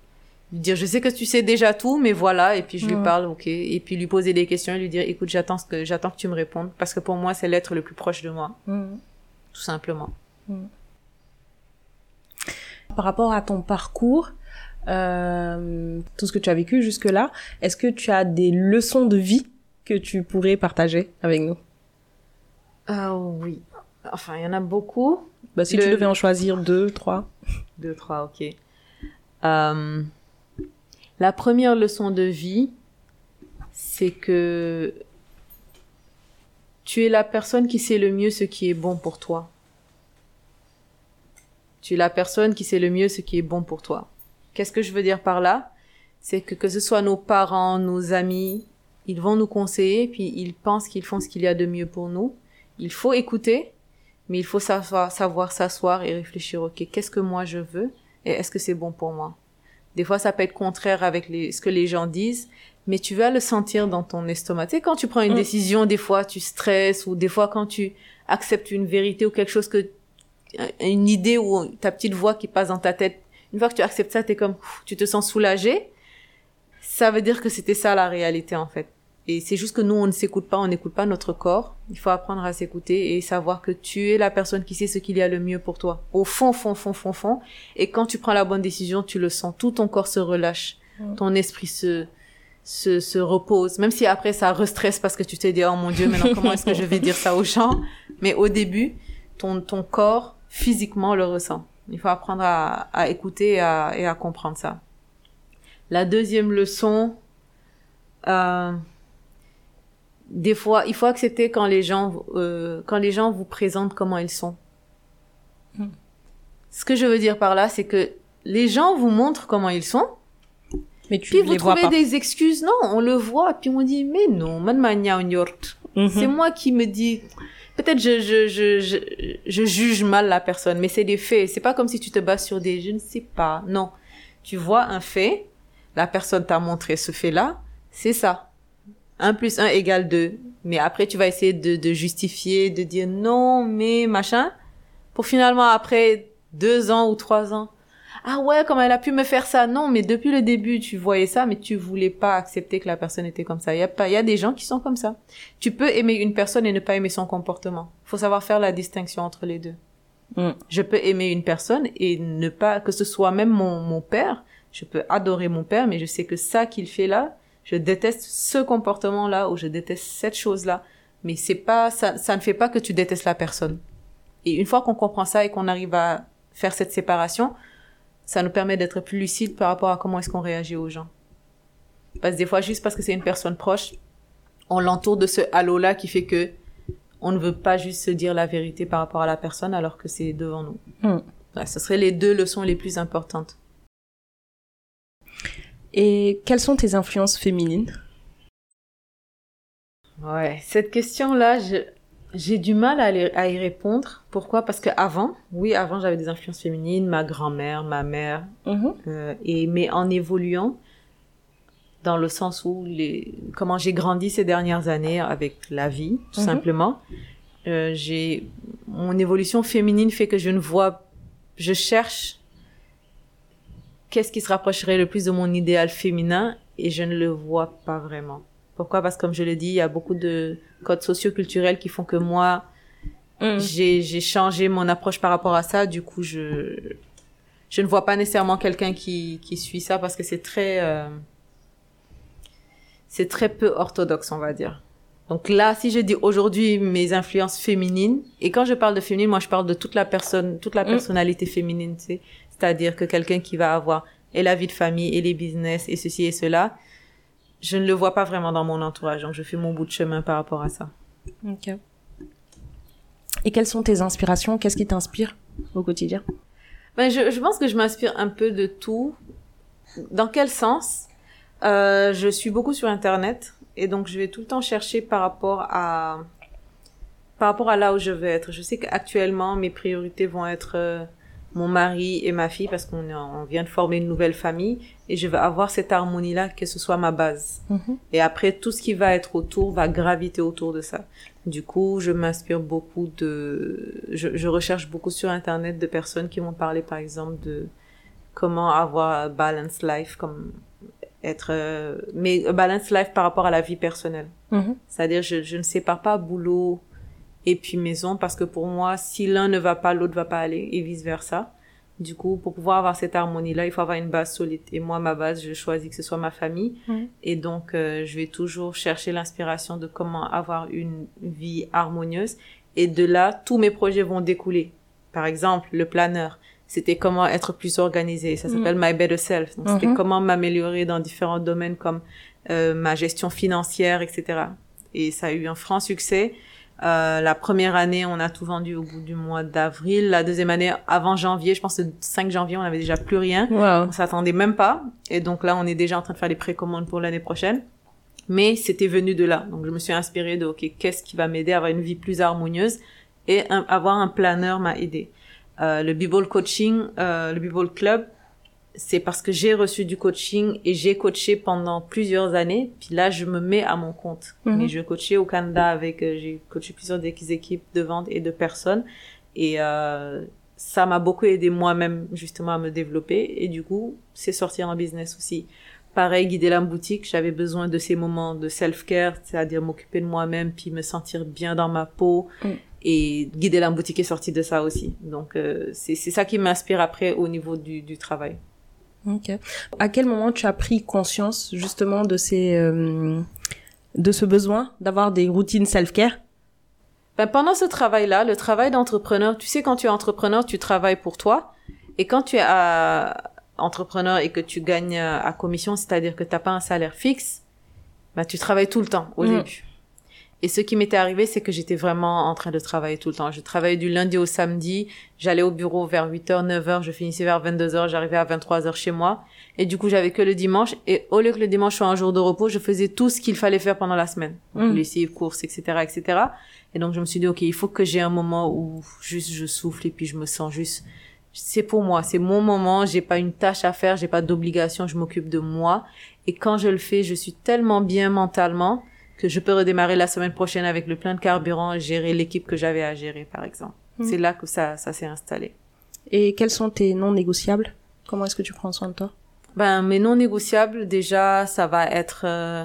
[0.52, 2.96] lui dire je sais que tu sais déjà tout, mais voilà, et puis je lui
[3.04, 5.86] parle, ok, et puis lui poser des questions et lui dire écoute j'attends ce que
[5.86, 8.30] j'attends que tu me répondes parce que pour moi c'est l'être le plus proche de
[8.30, 10.10] moi, tout simplement.
[12.96, 14.32] Par rapport à ton parcours,
[14.88, 17.32] euh, tout ce que tu as vécu jusque-là,
[17.62, 19.46] est-ce que tu as des leçons de vie
[19.86, 21.58] que tu pourrais partager avec nous?
[22.88, 23.62] Ah oui.
[24.12, 25.30] Enfin, il y en a beaucoup.
[25.56, 27.30] Bah, si tu devais en choisir deux, trois.
[27.78, 28.56] Deux, trois, ok.
[29.44, 30.04] Euh,
[31.20, 32.70] la première leçon de vie,
[33.72, 34.94] c'est que
[36.86, 39.50] tu es la personne qui sait le mieux ce qui est bon pour toi.
[41.82, 44.10] Tu es la personne qui sait le mieux ce qui est bon pour toi.
[44.54, 45.72] Qu'est-ce que je veux dire par là?
[46.22, 48.66] C'est que que ce soit nos parents, nos amis,
[49.06, 51.86] ils vont nous conseiller, puis ils pensent qu'ils font ce qu'il y a de mieux
[51.86, 52.36] pour nous.
[52.78, 53.72] Il faut écouter,
[54.28, 57.92] mais il faut savoir, s'asseoir et réfléchir, ok, qu'est-ce que moi je veux
[58.26, 59.38] et est-ce que c'est bon pour moi?
[59.96, 62.50] Des fois, ça peut être contraire avec les, ce que les gens disent,
[62.88, 64.68] mais tu vas le sentir dans ton estomac.
[64.68, 65.36] Tu sais, quand tu prends une mm.
[65.36, 67.94] décision, des fois tu stresses, ou des fois quand tu
[68.28, 69.90] acceptes une vérité ou quelque chose que,
[70.80, 73.22] une idée ou ta petite voix qui passe dans ta tête
[73.54, 75.90] une fois que tu acceptes ça, t'es comme, tu te sens soulagé.
[76.82, 78.88] Ça veut dire que c'était ça la réalité, en fait.
[79.28, 81.76] Et c'est juste que nous, on ne s'écoute pas, on n'écoute pas notre corps.
[81.90, 85.00] Il faut apprendre à s'écouter et savoir que tu es la personne qui sait ce
[85.00, 86.04] qu'il y a le mieux pour toi.
[86.14, 87.40] Au fond, fond, fond, fond, fond.
[87.76, 89.56] Et quand tu prends la bonne décision, tu le sens.
[89.58, 90.78] Tout ton corps se relâche.
[91.16, 92.06] Ton esprit se,
[92.64, 93.80] se, se repose.
[93.80, 96.52] Même si après, ça restresse parce que tu t'es dit, oh mon Dieu, maintenant, comment
[96.52, 97.82] est-ce que je vais dire ça aux gens?
[98.22, 98.96] Mais au début,
[99.38, 101.66] ton, ton corps, physiquement, le ressent.
[101.90, 104.80] Il faut apprendre à, à écouter et à, et à, comprendre ça.
[105.90, 107.16] La deuxième leçon,
[108.28, 108.74] euh,
[110.30, 114.18] des fois, il faut accepter quand les gens, euh, quand les gens vous présentent comment
[114.18, 114.56] ils sont.
[115.78, 115.90] Hmm.
[116.70, 118.12] Ce que je veux dire par là, c'est que
[118.46, 120.08] les gens vous montrent comment ils sont.
[121.10, 122.62] Mais tu puis vous trouvez des excuses.
[122.62, 123.56] Non, on le voit.
[123.56, 127.22] Puis on dit, mais non, man mania mm C'est moi qui me dis,
[127.76, 128.98] peut-être je, je, je, je,
[129.48, 131.50] je juge mal la personne, mais c'est des faits.
[131.50, 133.64] C'est pas comme si tu te bases sur des, je ne sais pas.
[133.68, 133.90] Non.
[134.44, 135.48] Tu vois un fait,
[135.96, 137.60] la personne t'a montré ce fait-là,
[137.90, 138.49] c'est ça.
[139.20, 140.34] 1 plus 1 égale 2.
[140.64, 144.52] Mais après, tu vas essayer de, de justifier, de dire non, mais machin,
[145.14, 147.70] pour finalement, après deux ans ou trois ans,
[148.24, 149.68] ah ouais, comment elle a pu me faire ça?
[149.68, 152.98] Non, mais depuis le début, tu voyais ça, mais tu voulais pas accepter que la
[152.98, 153.74] personne était comme ça.
[153.74, 155.18] Il y a pas, il y a des gens qui sont comme ça.
[155.60, 157.92] Tu peux aimer une personne et ne pas aimer son comportement.
[158.04, 159.76] Faut savoir faire la distinction entre les deux.
[160.36, 160.50] Mm.
[160.68, 164.44] Je peux aimer une personne et ne pas, que ce soit même mon, mon père,
[164.72, 167.38] je peux adorer mon père, mais je sais que ça qu'il fait là,
[167.70, 170.84] je déteste ce comportement-là ou je déteste cette chose-là.
[171.24, 173.78] Mais c'est pas, ça, ça ne fait pas que tu détestes la personne.
[174.44, 177.54] Et une fois qu'on comprend ça et qu'on arrive à faire cette séparation,
[178.26, 181.10] ça nous permet d'être plus lucide par rapport à comment est-ce qu'on réagit aux gens.
[182.24, 183.94] Parce que des fois, juste parce que c'est une personne proche,
[184.72, 186.50] on l'entoure de ce halo-là qui fait que
[187.22, 189.98] on ne veut pas juste se dire la vérité par rapport à la personne alors
[189.98, 190.80] que c'est devant nous.
[191.04, 191.20] Hmm.
[191.68, 193.58] ce seraient les deux leçons les plus importantes.
[195.94, 197.92] Et quelles sont tes influences féminines?
[200.24, 201.60] Ouais, cette question-là,
[202.34, 204.24] j'ai du mal à, y répondre.
[204.32, 204.64] Pourquoi?
[204.64, 208.94] Parce que avant, oui, avant j'avais des influences féminines, ma grand-mère, ma mère, mhm.
[209.08, 210.78] euh, et mais en évoluant,
[212.04, 216.42] dans le sens où les comment j'ai grandi ces dernières années avec la vie, tout
[216.42, 216.46] mhm.
[216.46, 217.02] simplement,
[217.68, 218.48] euh, j'ai
[218.88, 221.04] mon évolution féminine fait que je ne vois,
[221.58, 222.39] je cherche
[224.10, 227.80] qu'est-ce qui se rapprocherait le plus de mon idéal féminin et je ne le vois
[227.86, 228.42] pas vraiment.
[228.76, 229.02] Pourquoi?
[229.02, 232.06] Parce que comme je le dis, il y a beaucoup de codes socioculturels qui font
[232.06, 232.64] que moi,
[233.42, 233.60] mm.
[233.60, 235.86] j'ai changé mon approche par rapport à ça.
[235.86, 236.96] Du coup, je
[237.70, 241.10] je ne vois pas nécessairement quelqu'un qui qui suit ça parce que c'est très euh,
[243.10, 244.82] c'est très peu orthodoxe, on va dire.
[245.28, 249.30] Donc là, si je dis aujourd'hui mes influences féminines, et quand je parle de féminine,
[249.30, 250.88] moi je parle de toute la personne, toute la mm.
[250.88, 251.98] personnalité féminine,
[252.60, 255.96] c'est-à-dire que quelqu'un qui va avoir et la vie de famille et les business et
[255.96, 256.78] ceci et cela,
[257.62, 259.22] je ne le vois pas vraiment dans mon entourage.
[259.22, 260.90] Donc, je fais mon bout de chemin par rapport à ça.
[261.48, 261.70] Ok.
[263.46, 264.58] Et quelles sont tes inspirations?
[264.58, 265.36] Qu'est-ce qui t'inspire
[265.74, 266.24] au quotidien?
[266.98, 269.16] Ben, je, je pense que je m'inspire un peu de tout.
[270.12, 271.08] Dans quel sens?
[271.64, 275.22] Euh, Je suis beaucoup sur Internet et donc je vais tout le temps chercher par
[275.22, 276.20] rapport à
[277.38, 278.52] par rapport à là où je veux être.
[278.52, 281.06] Je sais qu'actuellement mes priorités vont être euh,
[281.56, 285.18] mon mari et ma fille parce qu'on on vient de former une nouvelle famille et
[285.18, 287.98] je veux avoir cette harmonie là que ce soit ma base mhm.
[288.14, 291.06] et après tout ce qui va être autour va graviter autour de ça
[291.48, 296.40] du coup je m'inspire beaucoup de je, je, recherche beaucoup sur internet de personnes qui
[296.40, 297.68] vont parler par exemple de
[298.40, 300.54] comment avoir balance life, comme
[301.24, 304.30] être, euh, mais balance life par rapport à la vie personnelle.
[304.52, 304.76] Mhm.
[304.88, 306.80] C'est-à-dire, je, je ne sépare pas boulot
[307.52, 310.40] et puis maison parce que pour moi, si l'un ne va pas, l'autre va pas
[310.40, 311.54] aller et vice versa.
[312.00, 314.62] Du coup, pour pouvoir avoir cette harmonie-là, il faut avoir une base solide.
[314.72, 316.76] Et moi, ma base, je choisis que ce soit ma famille.
[317.24, 322.38] Et donc, euh, je vais toujours chercher l'inspiration de comment avoir une vie harmonieuse.
[322.78, 324.72] Et de là, tous mes projets vont découler.
[325.12, 328.38] Par exemple, le planeur, c'était comment être plus organisé.
[328.38, 329.58] Ça s'appelle My Better Self.
[329.58, 329.96] Donc, c'était Mhm.
[329.96, 332.00] comment m'améliorer dans différents domaines comme
[332.50, 334.24] euh, ma gestion financière, etc.
[334.94, 336.34] Et ça a eu un franc succès.
[336.84, 340.10] Euh, la première année, on a tout vendu au bout du mois d'avril.
[340.10, 343.48] La deuxième année, avant janvier, je pense le 5 janvier, on avait déjà plus rien.
[343.52, 343.88] Wow.
[343.90, 344.82] On s'attendait même pas.
[345.10, 347.64] Et donc là, on est déjà en train de faire les précommandes pour l'année prochaine.
[348.30, 349.46] Mais c'était venu de là.
[349.52, 351.96] Donc je me suis inspirée de, OK, qu'est-ce qui va m'aider à avoir une vie
[351.96, 352.78] plus harmonieuse?
[353.28, 355.10] Et un- avoir un planeur m'a aidé.
[355.62, 358.06] Euh, le B-Ball Coaching, euh, le B-Ball Club,
[358.80, 362.72] c'est parce que j'ai reçu du coaching et j'ai coaché pendant plusieurs années.
[362.80, 364.36] Puis là, je me mets à mon compte.
[364.46, 364.58] Mhm.
[364.58, 368.32] Mais je coachais au Canada avec, euh, j'ai coaché plusieurs équipes de vente et de
[368.32, 368.86] personnes.
[369.36, 370.24] Et euh,
[370.56, 373.36] ça m'a beaucoup aidé moi-même justement à me développer.
[373.44, 375.46] Et du coup, c'est sorti en business aussi.
[375.94, 380.54] Pareil, guider la boutique, j'avais besoin de ces moments de self-care, c'est-à-dire m'occuper de moi-même,
[380.54, 382.30] puis me sentir bien dans ma peau.
[382.46, 382.50] Mm.
[382.84, 384.96] Et guider la boutique est sorti de ça aussi.
[385.02, 388.38] Donc, euh, c'est c'est ça qui m'inspire après au niveau du, du travail.
[389.08, 389.32] Ok.
[389.80, 393.22] À quel moment tu as pris conscience justement de ces euh,
[393.96, 396.18] de ce besoin d'avoir des routines self-care?
[397.18, 400.96] Ben, pendant ce travail-là, le travail d'entrepreneur, tu sais, quand tu es entrepreneur, tu travailles
[400.96, 401.54] pour toi.
[401.98, 403.10] Et quand tu es euh,
[403.58, 406.94] entrepreneur et que tu gagnes euh, à commission, c'est-à-dire que tu n'as pas un salaire
[406.94, 407.42] fixe,
[408.16, 409.38] ben, tu travailles tout le temps au Mm.
[409.38, 409.66] début.
[410.42, 413.16] Et ce qui m'était arrivé, c'est que j'étais vraiment en train de travailler tout le
[413.16, 413.30] temps.
[413.30, 414.88] Je travaillais du lundi au samedi.
[415.18, 416.82] J'allais au bureau vers 8h, 9h.
[416.82, 417.90] Je finissais vers 22h.
[417.90, 419.26] J'arrivais à 23h chez moi.
[419.58, 420.76] Et du coup, j'avais que le dimanche.
[420.88, 423.20] Et au lieu que le dimanche soit un jour de repos, je faisais tout ce
[423.20, 424.36] qu'il fallait faire pendant la semaine.
[424.56, 424.76] Donc, Mm.
[424.76, 426.20] lessive, courses, etc., etc.
[426.74, 429.32] Et donc, je me suis dit, OK, il faut que j'ai un moment où juste
[429.32, 430.86] je souffle et puis je me sens juste,
[431.34, 434.88] c'est pour moi, c'est mon moment, j'ai pas une tâche à faire, j'ai pas d'obligation,
[434.88, 435.86] je m'occupe de moi.
[436.28, 438.84] Et quand je le fais, je suis tellement bien mentalement
[439.20, 442.48] que je peux redémarrer la semaine prochaine avec le plein de carburant et gérer l'équipe
[442.48, 443.74] que j'avais à gérer, par exemple.
[443.98, 444.04] Mm.
[444.06, 445.54] C'est là que ça, ça s'est installé.
[446.10, 447.76] Et quels sont tes non négociables?
[448.08, 449.12] Comment est-ce que tu prends soin de toi?
[449.58, 452.64] Ben, mes non négociables, déjà, ça va être, euh,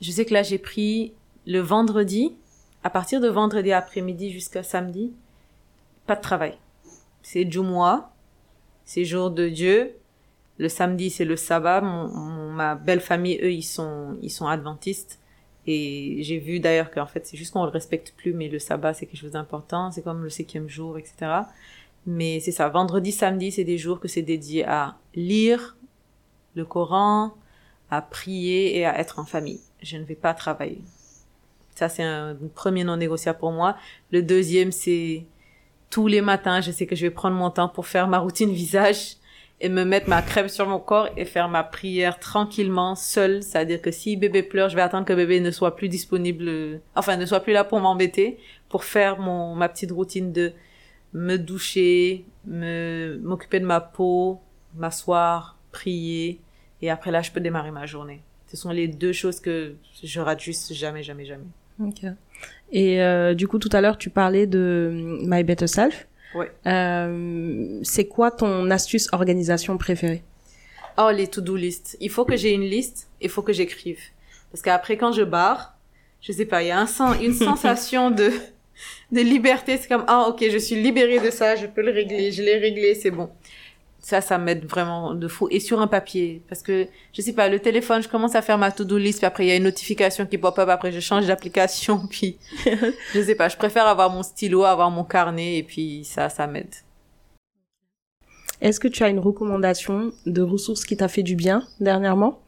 [0.00, 1.12] je sais que là, j'ai pris
[1.46, 2.34] le vendredi,
[2.82, 5.12] à partir de vendredi après-midi jusqu'à samedi,
[6.08, 6.54] pas de travail.
[7.22, 8.10] C'est Jumu'ah,
[8.84, 9.92] c'est jour de Dieu.
[10.58, 11.82] Le samedi, c'est le sabbat.
[11.82, 15.20] Mon, mon- ma belle famille, eux, ils sont, ils sont adventistes.
[15.66, 18.94] Et j'ai vu d'ailleurs qu'en fait, c'est juste qu'on le respecte plus, mais le sabbat,
[18.94, 19.90] c'est quelque chose d'important.
[19.90, 21.14] C'est comme le cinquième jour, etc.
[22.06, 22.68] Mais c'est ça.
[22.68, 25.76] Vendredi, samedi, c'est des jours que c'est dédié à lire
[26.54, 27.34] le Coran,
[27.90, 29.60] à prier et à être en famille.
[29.82, 30.80] Je ne vais pas travailler.
[31.74, 33.76] Ça, c'est un premier non négociable pour moi.
[34.12, 35.24] Le deuxième, c'est
[35.90, 38.52] tous les matins, je sais que je vais prendre mon temps pour faire ma routine
[38.52, 39.16] visage
[39.60, 43.42] et me mettre ma crème sur mon corps et faire ma prière tranquillement, seule.
[43.42, 47.16] C'est-à-dire que si bébé pleure, je vais attendre que bébé ne soit plus disponible, enfin,
[47.16, 48.38] ne soit plus là pour m'embêter,
[48.68, 50.52] pour faire mon, ma petite routine de
[51.14, 54.40] me doucher, me, m'occuper de ma peau,
[54.74, 56.40] m'asseoir, prier,
[56.82, 58.22] et après là, je peux démarrer ma journée.
[58.48, 61.46] Ce sont les deux choses que je rate juste jamais, jamais, jamais.
[61.82, 62.04] Ok.
[62.72, 66.06] Et euh, du coup, tout à l'heure, tu parlais de My Better Self.
[66.34, 66.50] Ouais.
[66.66, 70.22] Euh, c'est quoi ton astuce organisation préférée?
[70.98, 71.96] Oh, les to-do list.
[72.00, 74.00] Il faut que j'ai une liste, il faut que j'écrive.
[74.50, 75.76] Parce qu'après, quand je barre,
[76.20, 78.30] je sais pas, il y a un sens, une sensation de,
[79.12, 79.76] de liberté.
[79.76, 82.56] C'est comme, ah, ok, je suis libérée de ça, je peux le régler, je l'ai
[82.56, 83.30] réglé, c'est bon.
[84.06, 85.48] Ça, ça m'aide vraiment de fou.
[85.50, 86.40] Et sur un papier.
[86.48, 89.26] Parce que, je sais pas, le téléphone, je commence à faire ma to-do list, puis
[89.26, 92.38] après, il y a une notification qui pop up, après, je change d'application, puis,
[93.14, 96.46] je sais pas, je préfère avoir mon stylo, avoir mon carnet, et puis ça, ça
[96.46, 96.72] m'aide.
[98.60, 102.42] Est-ce que tu as une recommandation de ressources qui t'a fait du bien dernièrement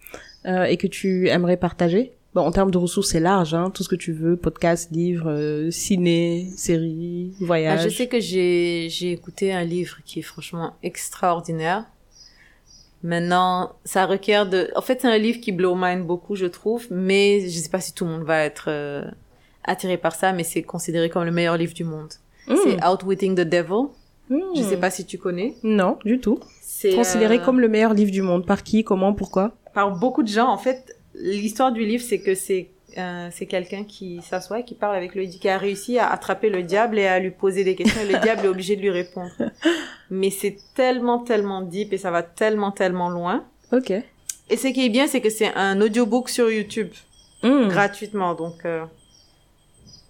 [0.47, 2.13] euh, et que tu aimerais partager?
[2.39, 5.28] Bon, en termes de ressources, c'est large, hein, tout ce que tu veux, podcast, livres,
[5.28, 7.82] euh, ciné, séries, Ah, voyages.
[7.82, 11.86] je sais que j'ai j'ai écouté un livre qui est franchement extraordinaire.
[13.03, 14.70] Maintenant, ça requiert de...
[14.76, 17.80] En fait, c'est un livre qui blow mind beaucoup, je trouve, mais je sais pas
[17.80, 19.03] si tout le monde va être euh,
[19.64, 22.12] attiré par ça, mais c'est considéré comme le meilleur livre du monde.
[22.47, 22.55] Mmh.
[22.62, 23.89] C'est Outwitting the Devil.
[24.30, 24.39] Mmh.
[24.55, 25.57] Je sais pas si tu connais.
[25.64, 26.39] Non, du tout.
[26.61, 28.47] C'est Considéré euh, comme le meilleur livre du monde.
[28.47, 29.57] Par qui Comment Pourquoi?
[29.74, 30.49] Par beaucoup de gens.
[30.49, 34.75] En fait, l'histoire du livre, c'est que c'est euh, c'est quelqu'un qui s'assoit et qui
[34.75, 37.75] parle avec le qui a réussi à attraper le diable et à lui poser des
[37.77, 39.31] questions et le diable est obligé de lui répondre.
[40.11, 43.45] mais c'est tellement, tellement deep et ça va tellement, tellement loin.
[43.73, 43.91] Ok.
[44.51, 46.91] Et ce qui est bien, c'est que c'est un audiobook sur YouTube,
[47.43, 47.69] Hmm.
[47.69, 48.85] gratuitement, donc euh,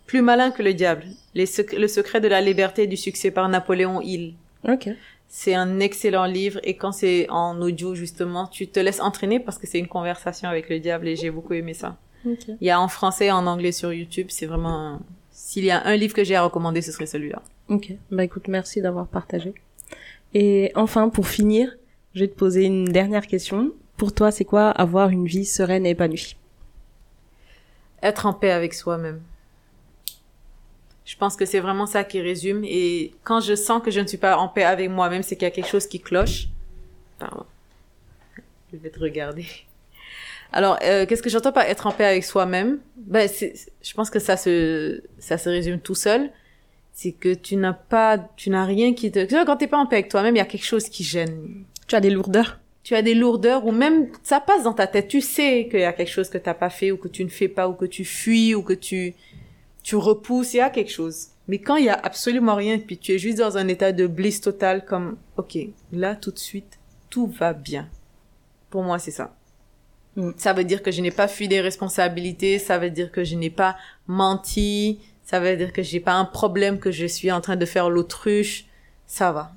[0.06, 1.04] plus malin que le diable.
[1.34, 4.34] Les sec- le secret de la liberté et du succès par Napoléon Hill.
[4.66, 4.88] Ok.
[5.28, 9.58] C'est un excellent livre et quand c'est en audio justement, tu te laisses entraîner parce
[9.58, 11.96] que c'est une conversation avec le diable et j'ai beaucoup aimé ça.
[12.24, 15.00] Il y a en français et en anglais sur YouTube, c'est vraiment
[15.30, 17.42] s'il y a un livre que j'ai à recommander, ce serait celui-là.
[17.68, 17.92] Ok.
[18.10, 19.54] Bah écoute, merci d'avoir partagé.
[20.34, 21.76] Et enfin, pour finir,
[22.14, 23.72] je vais te poser une dernière question.
[23.96, 26.36] Pour toi, c'est quoi avoir une vie sereine et épanouie?
[28.02, 29.20] Être en paix avec soi-même.
[31.08, 34.06] Je pense que c'est vraiment ça qui résume et quand je sens que je ne
[34.06, 36.48] suis pas en paix avec moi-même, c'est qu'il y a quelque chose qui cloche.
[37.18, 37.46] Pardon.
[38.70, 39.46] Je vais te regarder.
[40.52, 42.80] Alors, euh, qu'est-ce que j'entends par être en paix avec soi-même?
[42.98, 46.28] Ben, c'est, je pense que ça se, ça se résume tout seul.
[46.92, 49.24] C'est que tu n'as pas, tu n'as rien qui te.
[49.24, 51.04] Tu vois, Quand t'es pas en paix avec toi-même, il y a quelque chose qui
[51.04, 51.64] gêne.
[51.86, 55.08] Tu as des lourdeurs Tu as des lourdeurs ou même ça passe dans ta tête.
[55.08, 57.30] Tu sais qu'il y a quelque chose que t'as pas fait ou que tu ne
[57.30, 59.14] fais pas ou que tu fuis ou que tu
[59.82, 60.54] tu repousses.
[60.54, 61.28] Il y a quelque chose.
[61.48, 64.06] Mais quand il y a absolument rien, puis tu es juste dans un état de
[64.06, 65.58] bliss total, comme ok,
[65.92, 67.88] là tout de suite, tout va bien.
[68.70, 69.34] Pour moi, c'est ça.
[70.16, 70.32] Mm.
[70.36, 73.34] Ça veut dire que je n'ai pas fui des responsabilités, ça veut dire que je
[73.34, 73.76] n'ai pas
[74.06, 77.66] menti, ça veut dire que j'ai pas un problème que je suis en train de
[77.66, 78.66] faire l'autruche.
[79.06, 79.52] Ça va.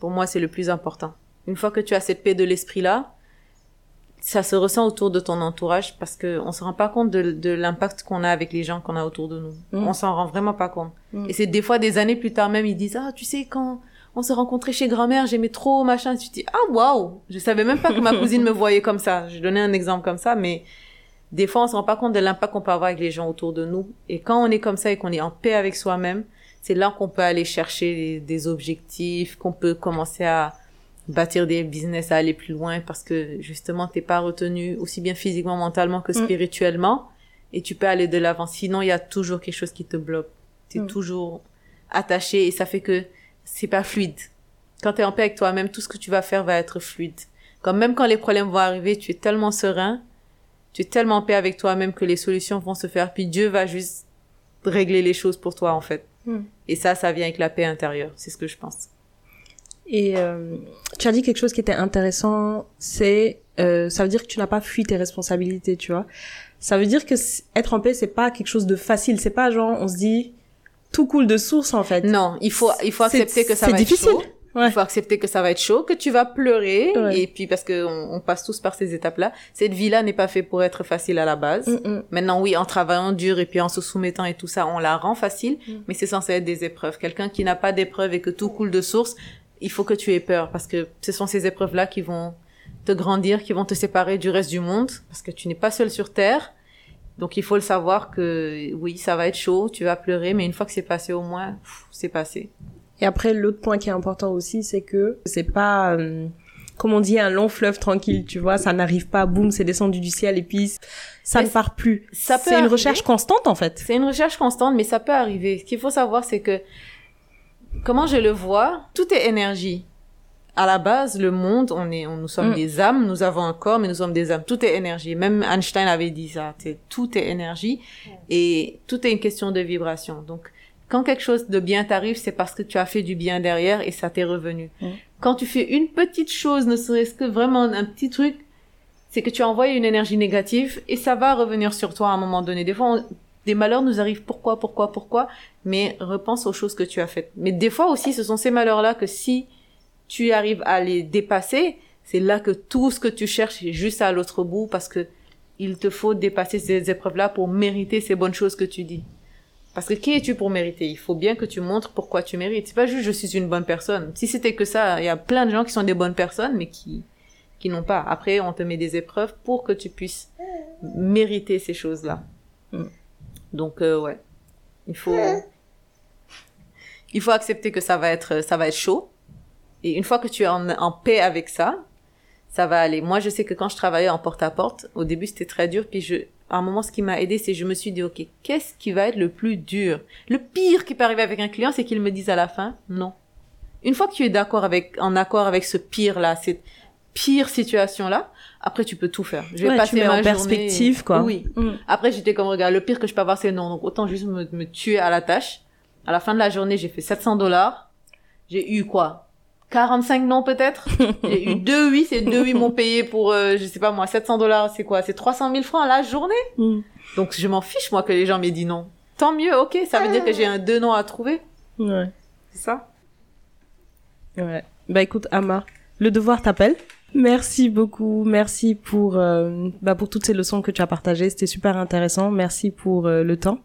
[0.00, 1.14] Pour moi, c'est le plus important.
[1.46, 3.15] Une fois que tu as cette paix de l'esprit là,
[4.20, 7.32] ça se ressent autour de ton entourage parce que on se rend pas compte de,
[7.32, 9.54] de l'impact qu'on a avec les gens qu'on a autour de nous.
[9.72, 9.86] Mm.
[9.86, 10.92] On s'en rend vraiment pas compte.
[11.12, 11.26] Mm.
[11.28, 13.80] Et c'est des fois des années plus tard même ils disent ah tu sais quand
[14.14, 17.64] on s'est rencontrés chez grand-mère j'aimais trop machin tu te dis ah waouh je savais
[17.64, 19.28] même pas que ma cousine me voyait comme ça.
[19.28, 20.64] Je donnais un exemple comme ça mais
[21.30, 23.28] des fois on se rend pas compte de l'impact qu'on peut avoir avec les gens
[23.28, 25.76] autour de nous et quand on est comme ça et qu'on est en paix avec
[25.76, 26.24] soi-même
[26.62, 30.54] c'est là qu'on peut aller chercher des objectifs qu'on peut commencer à
[31.08, 35.14] bâtir des business à aller plus loin parce que justement t'es pas retenu aussi bien
[35.14, 36.24] physiquement mentalement que Mm.
[36.24, 37.08] spirituellement
[37.52, 38.46] et tu peux aller de l'avant.
[38.46, 40.28] Sinon il y a toujours quelque chose qui te bloque.
[40.68, 40.86] T'es Mm.
[40.88, 41.42] toujours
[41.90, 43.04] attaché et ça fait que
[43.44, 44.18] c'est pas fluide.
[44.82, 47.20] Quand t'es en paix avec toi-même tout ce que tu vas faire va être fluide.
[47.62, 50.02] Comme même quand les problèmes vont arriver tu es tellement serein
[50.72, 53.14] tu es tellement en paix avec toi-même que les solutions vont se faire.
[53.14, 54.06] Puis Dieu va juste
[54.64, 56.04] régler les choses pour toi en fait.
[56.26, 56.40] Mm.
[56.66, 58.10] et ça ça vient avec la paix intérieure.
[58.16, 58.88] C'est ce que je pense
[59.88, 60.56] Et euh,
[60.98, 64.38] tu as dit quelque chose qui était intéressant, c'est euh, ça veut dire que tu
[64.38, 66.06] n'as pas fui tes responsabilités, tu vois.
[66.58, 67.14] Ça veut dire que
[67.54, 69.20] être en paix, c'est pas quelque chose de facile.
[69.20, 70.32] C'est pas genre on se dit
[70.92, 72.02] tout coule de source en fait.
[72.04, 74.08] non il faut il faut accepter que ça va difficile.
[74.08, 74.22] être chaud
[74.54, 74.68] Ouais.
[74.68, 77.20] Il faut accepter que ça va être chaud, que tu vas pleurer, Ouais.
[77.20, 79.32] et puis parce que on, on passe tous par ces étapes-là.
[79.52, 81.66] Cette vie-là n'est pas faite pour être facile à la base.
[81.68, 82.02] Mm, mm.
[82.10, 84.96] Maintenant, oui, en travaillant dur et puis en se soumettant et tout ça, on la
[84.96, 85.72] rend facile, Mm.
[85.88, 86.96] mais c'est censé être des épreuves.
[86.96, 89.14] Quelqu'un qui n'a pas d'épreuves et que tout coule de source,
[89.60, 92.34] il faut que tu aies peur parce que ce sont ces épreuves-là qui vont
[92.84, 95.70] te grandir, qui vont te séparer du reste du monde parce que tu n'es pas
[95.70, 96.52] seul sur terre.
[97.18, 100.44] Donc il faut le savoir que oui, ça va être chaud, tu vas pleurer, mais
[100.44, 101.58] une fois que c'est passé au moins,
[101.90, 102.50] c'est passé.
[103.00, 106.26] Et après, l'autre point qui est important aussi, c'est que c'est pas, euh,
[106.76, 108.58] comme on dit, un long fleuve tranquille, tu vois.
[108.58, 110.72] Ça n'arrive pas, boum, c'est descendu du ciel et puis
[111.22, 112.06] ça Mais ne part plus.
[112.12, 113.82] ça peut C'est une recherche constante en fait.
[113.84, 115.58] C'est une recherche constante, mais ça peut arriver.
[115.58, 116.60] Ce qu'il faut savoir, c'est que
[117.84, 119.84] comment je le vois, tout est énergie.
[120.58, 122.54] À la base, le monde, on est, on, nous sommes Mm.
[122.54, 124.42] des âmes, nous avons un corps, mais nous sommes des âmes.
[124.46, 125.14] Tout est énergie.
[125.14, 126.54] Même Einstein avait dit ça.
[126.88, 127.80] Tout est énergie
[128.30, 130.22] et tout est une question de vibration.
[130.22, 130.50] Donc,
[130.88, 133.86] quand quelque chose de bien t'arrive, c'est parce que tu as fait du bien derrière
[133.86, 134.70] et ça t'est revenu.
[134.80, 134.86] Mm.
[135.20, 138.36] Quand tu fais une petite chose, ne serait-ce que vraiment un petit truc,
[139.10, 142.12] c'est que tu as envoyé une énergie négative et ça va revenir sur toi à
[142.12, 142.64] un moment donné.
[142.64, 143.04] Des fois, on-
[143.46, 145.28] des malheurs nous arrivent pourquoi, pourquoi, pourquoi,
[145.64, 147.30] mais repense aux choses que tu as faites.
[147.36, 149.46] Mais des fois aussi, ce sont ces malheurs-là que si
[150.08, 154.02] tu arrives à les dépasser, c'est là que tout ce que tu cherches est juste
[154.02, 155.06] à l'autre bout parce que
[155.58, 159.04] il te faut dépasser ces épreuves-là pour mériter ces bonnes choses que tu dis.
[159.74, 160.86] Parce que qui es-tu pour mériter?
[160.86, 162.68] Il faut bien que tu montres pourquoi tu mérites.
[162.68, 164.12] C'est pas juste je suis une bonne personne.
[164.14, 166.56] Si c'était que ça, il y a plein de gens qui sont des bonnes personnes
[166.56, 167.04] mais qui
[167.58, 168.00] qui n'ont pas.
[168.06, 170.30] Après, on te met des épreuves pour que tu puisses
[170.82, 172.22] mériter ces choses-là.
[172.72, 172.84] Mm.
[173.56, 174.18] Donc euh, ouais,
[174.86, 175.16] il faut
[177.12, 179.10] il faut accepter que ça va être ça va être chaud.
[179.82, 181.84] Et une fois que tu es en, en paix avec ça,
[182.56, 183.02] ça va aller.
[183.02, 185.86] Moi, je sais que quand je travaillais en porte-à-porte, au début, c'était très dur.
[185.86, 186.14] Puis, je,
[186.48, 188.92] à un moment, ce qui m'a aidé, c'est je me suis dit, OK, qu'est-ce qui
[188.92, 190.00] va être le plus dur?
[190.28, 192.74] Le pire qui peut arriver avec un client, c'est qu'il me dise à la fin,
[192.88, 193.12] non.
[193.84, 196.62] Une fois que tu es d'accord avec, en accord avec ce pire-là, cette
[197.16, 199.44] pire situation-là, après, tu peux tout faire.
[199.54, 201.22] Je vais Ouais, tu passer mets ma en journée- perspective, quoi.
[201.22, 201.46] Oui.
[201.56, 201.70] Mm.
[201.88, 203.70] Après, j'étais comme, regarde, le pire que je peux avoir, c'est non.
[203.70, 205.62] Donc, autant juste me, me tuer à la tâche.
[206.06, 207.90] À la fin de la journée, j'ai fait 700 dollars.
[208.50, 209.28] J'ai eu quoi?
[209.70, 210.86] 45 non peut-être?
[211.24, 214.06] J'ai eu deux oui, ces deux oui m'ont payé pour, euh, je sais pas moi,
[214.06, 215.02] 700 dollars, c'est quoi?
[215.02, 216.34] C'est 300 000 francs à la journée?
[216.56, 216.80] Mm.
[217.16, 218.86] Donc je m'en fiche moi que les gens m'aient dit non.
[219.18, 221.40] Tant mieux, ok, ça veut dire que j'ai un deux non à trouver.
[221.80, 222.10] Ouais.
[222.52, 222.88] C'est ça?
[224.36, 224.62] Ouais.
[224.88, 225.64] Bah écoute, Ama,
[225.98, 226.76] le devoir t'appelle.
[227.16, 231.46] Merci beaucoup, merci pour euh, bah, pour toutes ces leçons que tu as partagées, c'était
[231.46, 232.30] super intéressant.
[232.30, 233.60] Merci pour euh, le temps.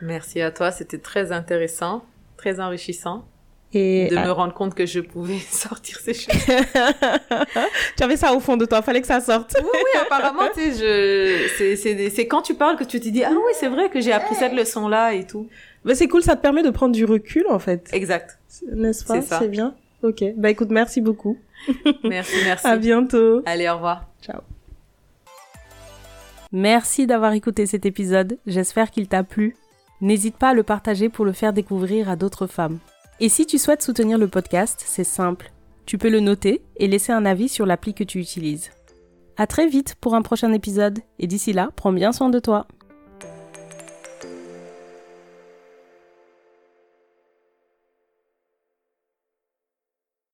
[0.00, 2.04] Merci à toi, c'était très intéressant,
[2.36, 3.24] très enrichissant
[3.72, 6.32] Et de ah, me rendre compte que je pouvais sortir ces choses.
[7.96, 9.56] tu avais ça au fond de toi, fallait que ça sorte.
[9.60, 13.32] oui, oui, apparemment, tu sais, je, c'est, quand tu parles que tu te dis, ah
[13.32, 15.48] oui, c'est vrai que j'ai appris cette leçon-là et tout.
[15.84, 17.88] Bah c'est cool, ça te permet de prendre du recul en fait.
[17.92, 18.38] Exact.
[18.72, 19.20] N'est-ce pas?
[19.22, 19.74] C'est bien.
[20.04, 20.22] Ok.
[20.36, 21.36] Bah écoute, merci beaucoup.
[22.04, 22.66] Merci, merci.
[22.66, 23.42] À bientôt.
[23.46, 24.06] Allez, au revoir.
[24.22, 24.40] Ciao.
[26.52, 29.54] Merci d'avoir écouté cet épisode, j'espère qu'il t'a plu.
[30.00, 32.78] N'hésite pas à le partager pour le faire découvrir à d'autres femmes.
[33.20, 35.52] Et si tu souhaites soutenir le podcast, c'est simple.
[35.86, 38.70] Tu peux le noter et laisser un avis sur l'appli que tu utilises.
[39.36, 42.66] À très vite pour un prochain épisode et d'ici là, prends bien soin de toi.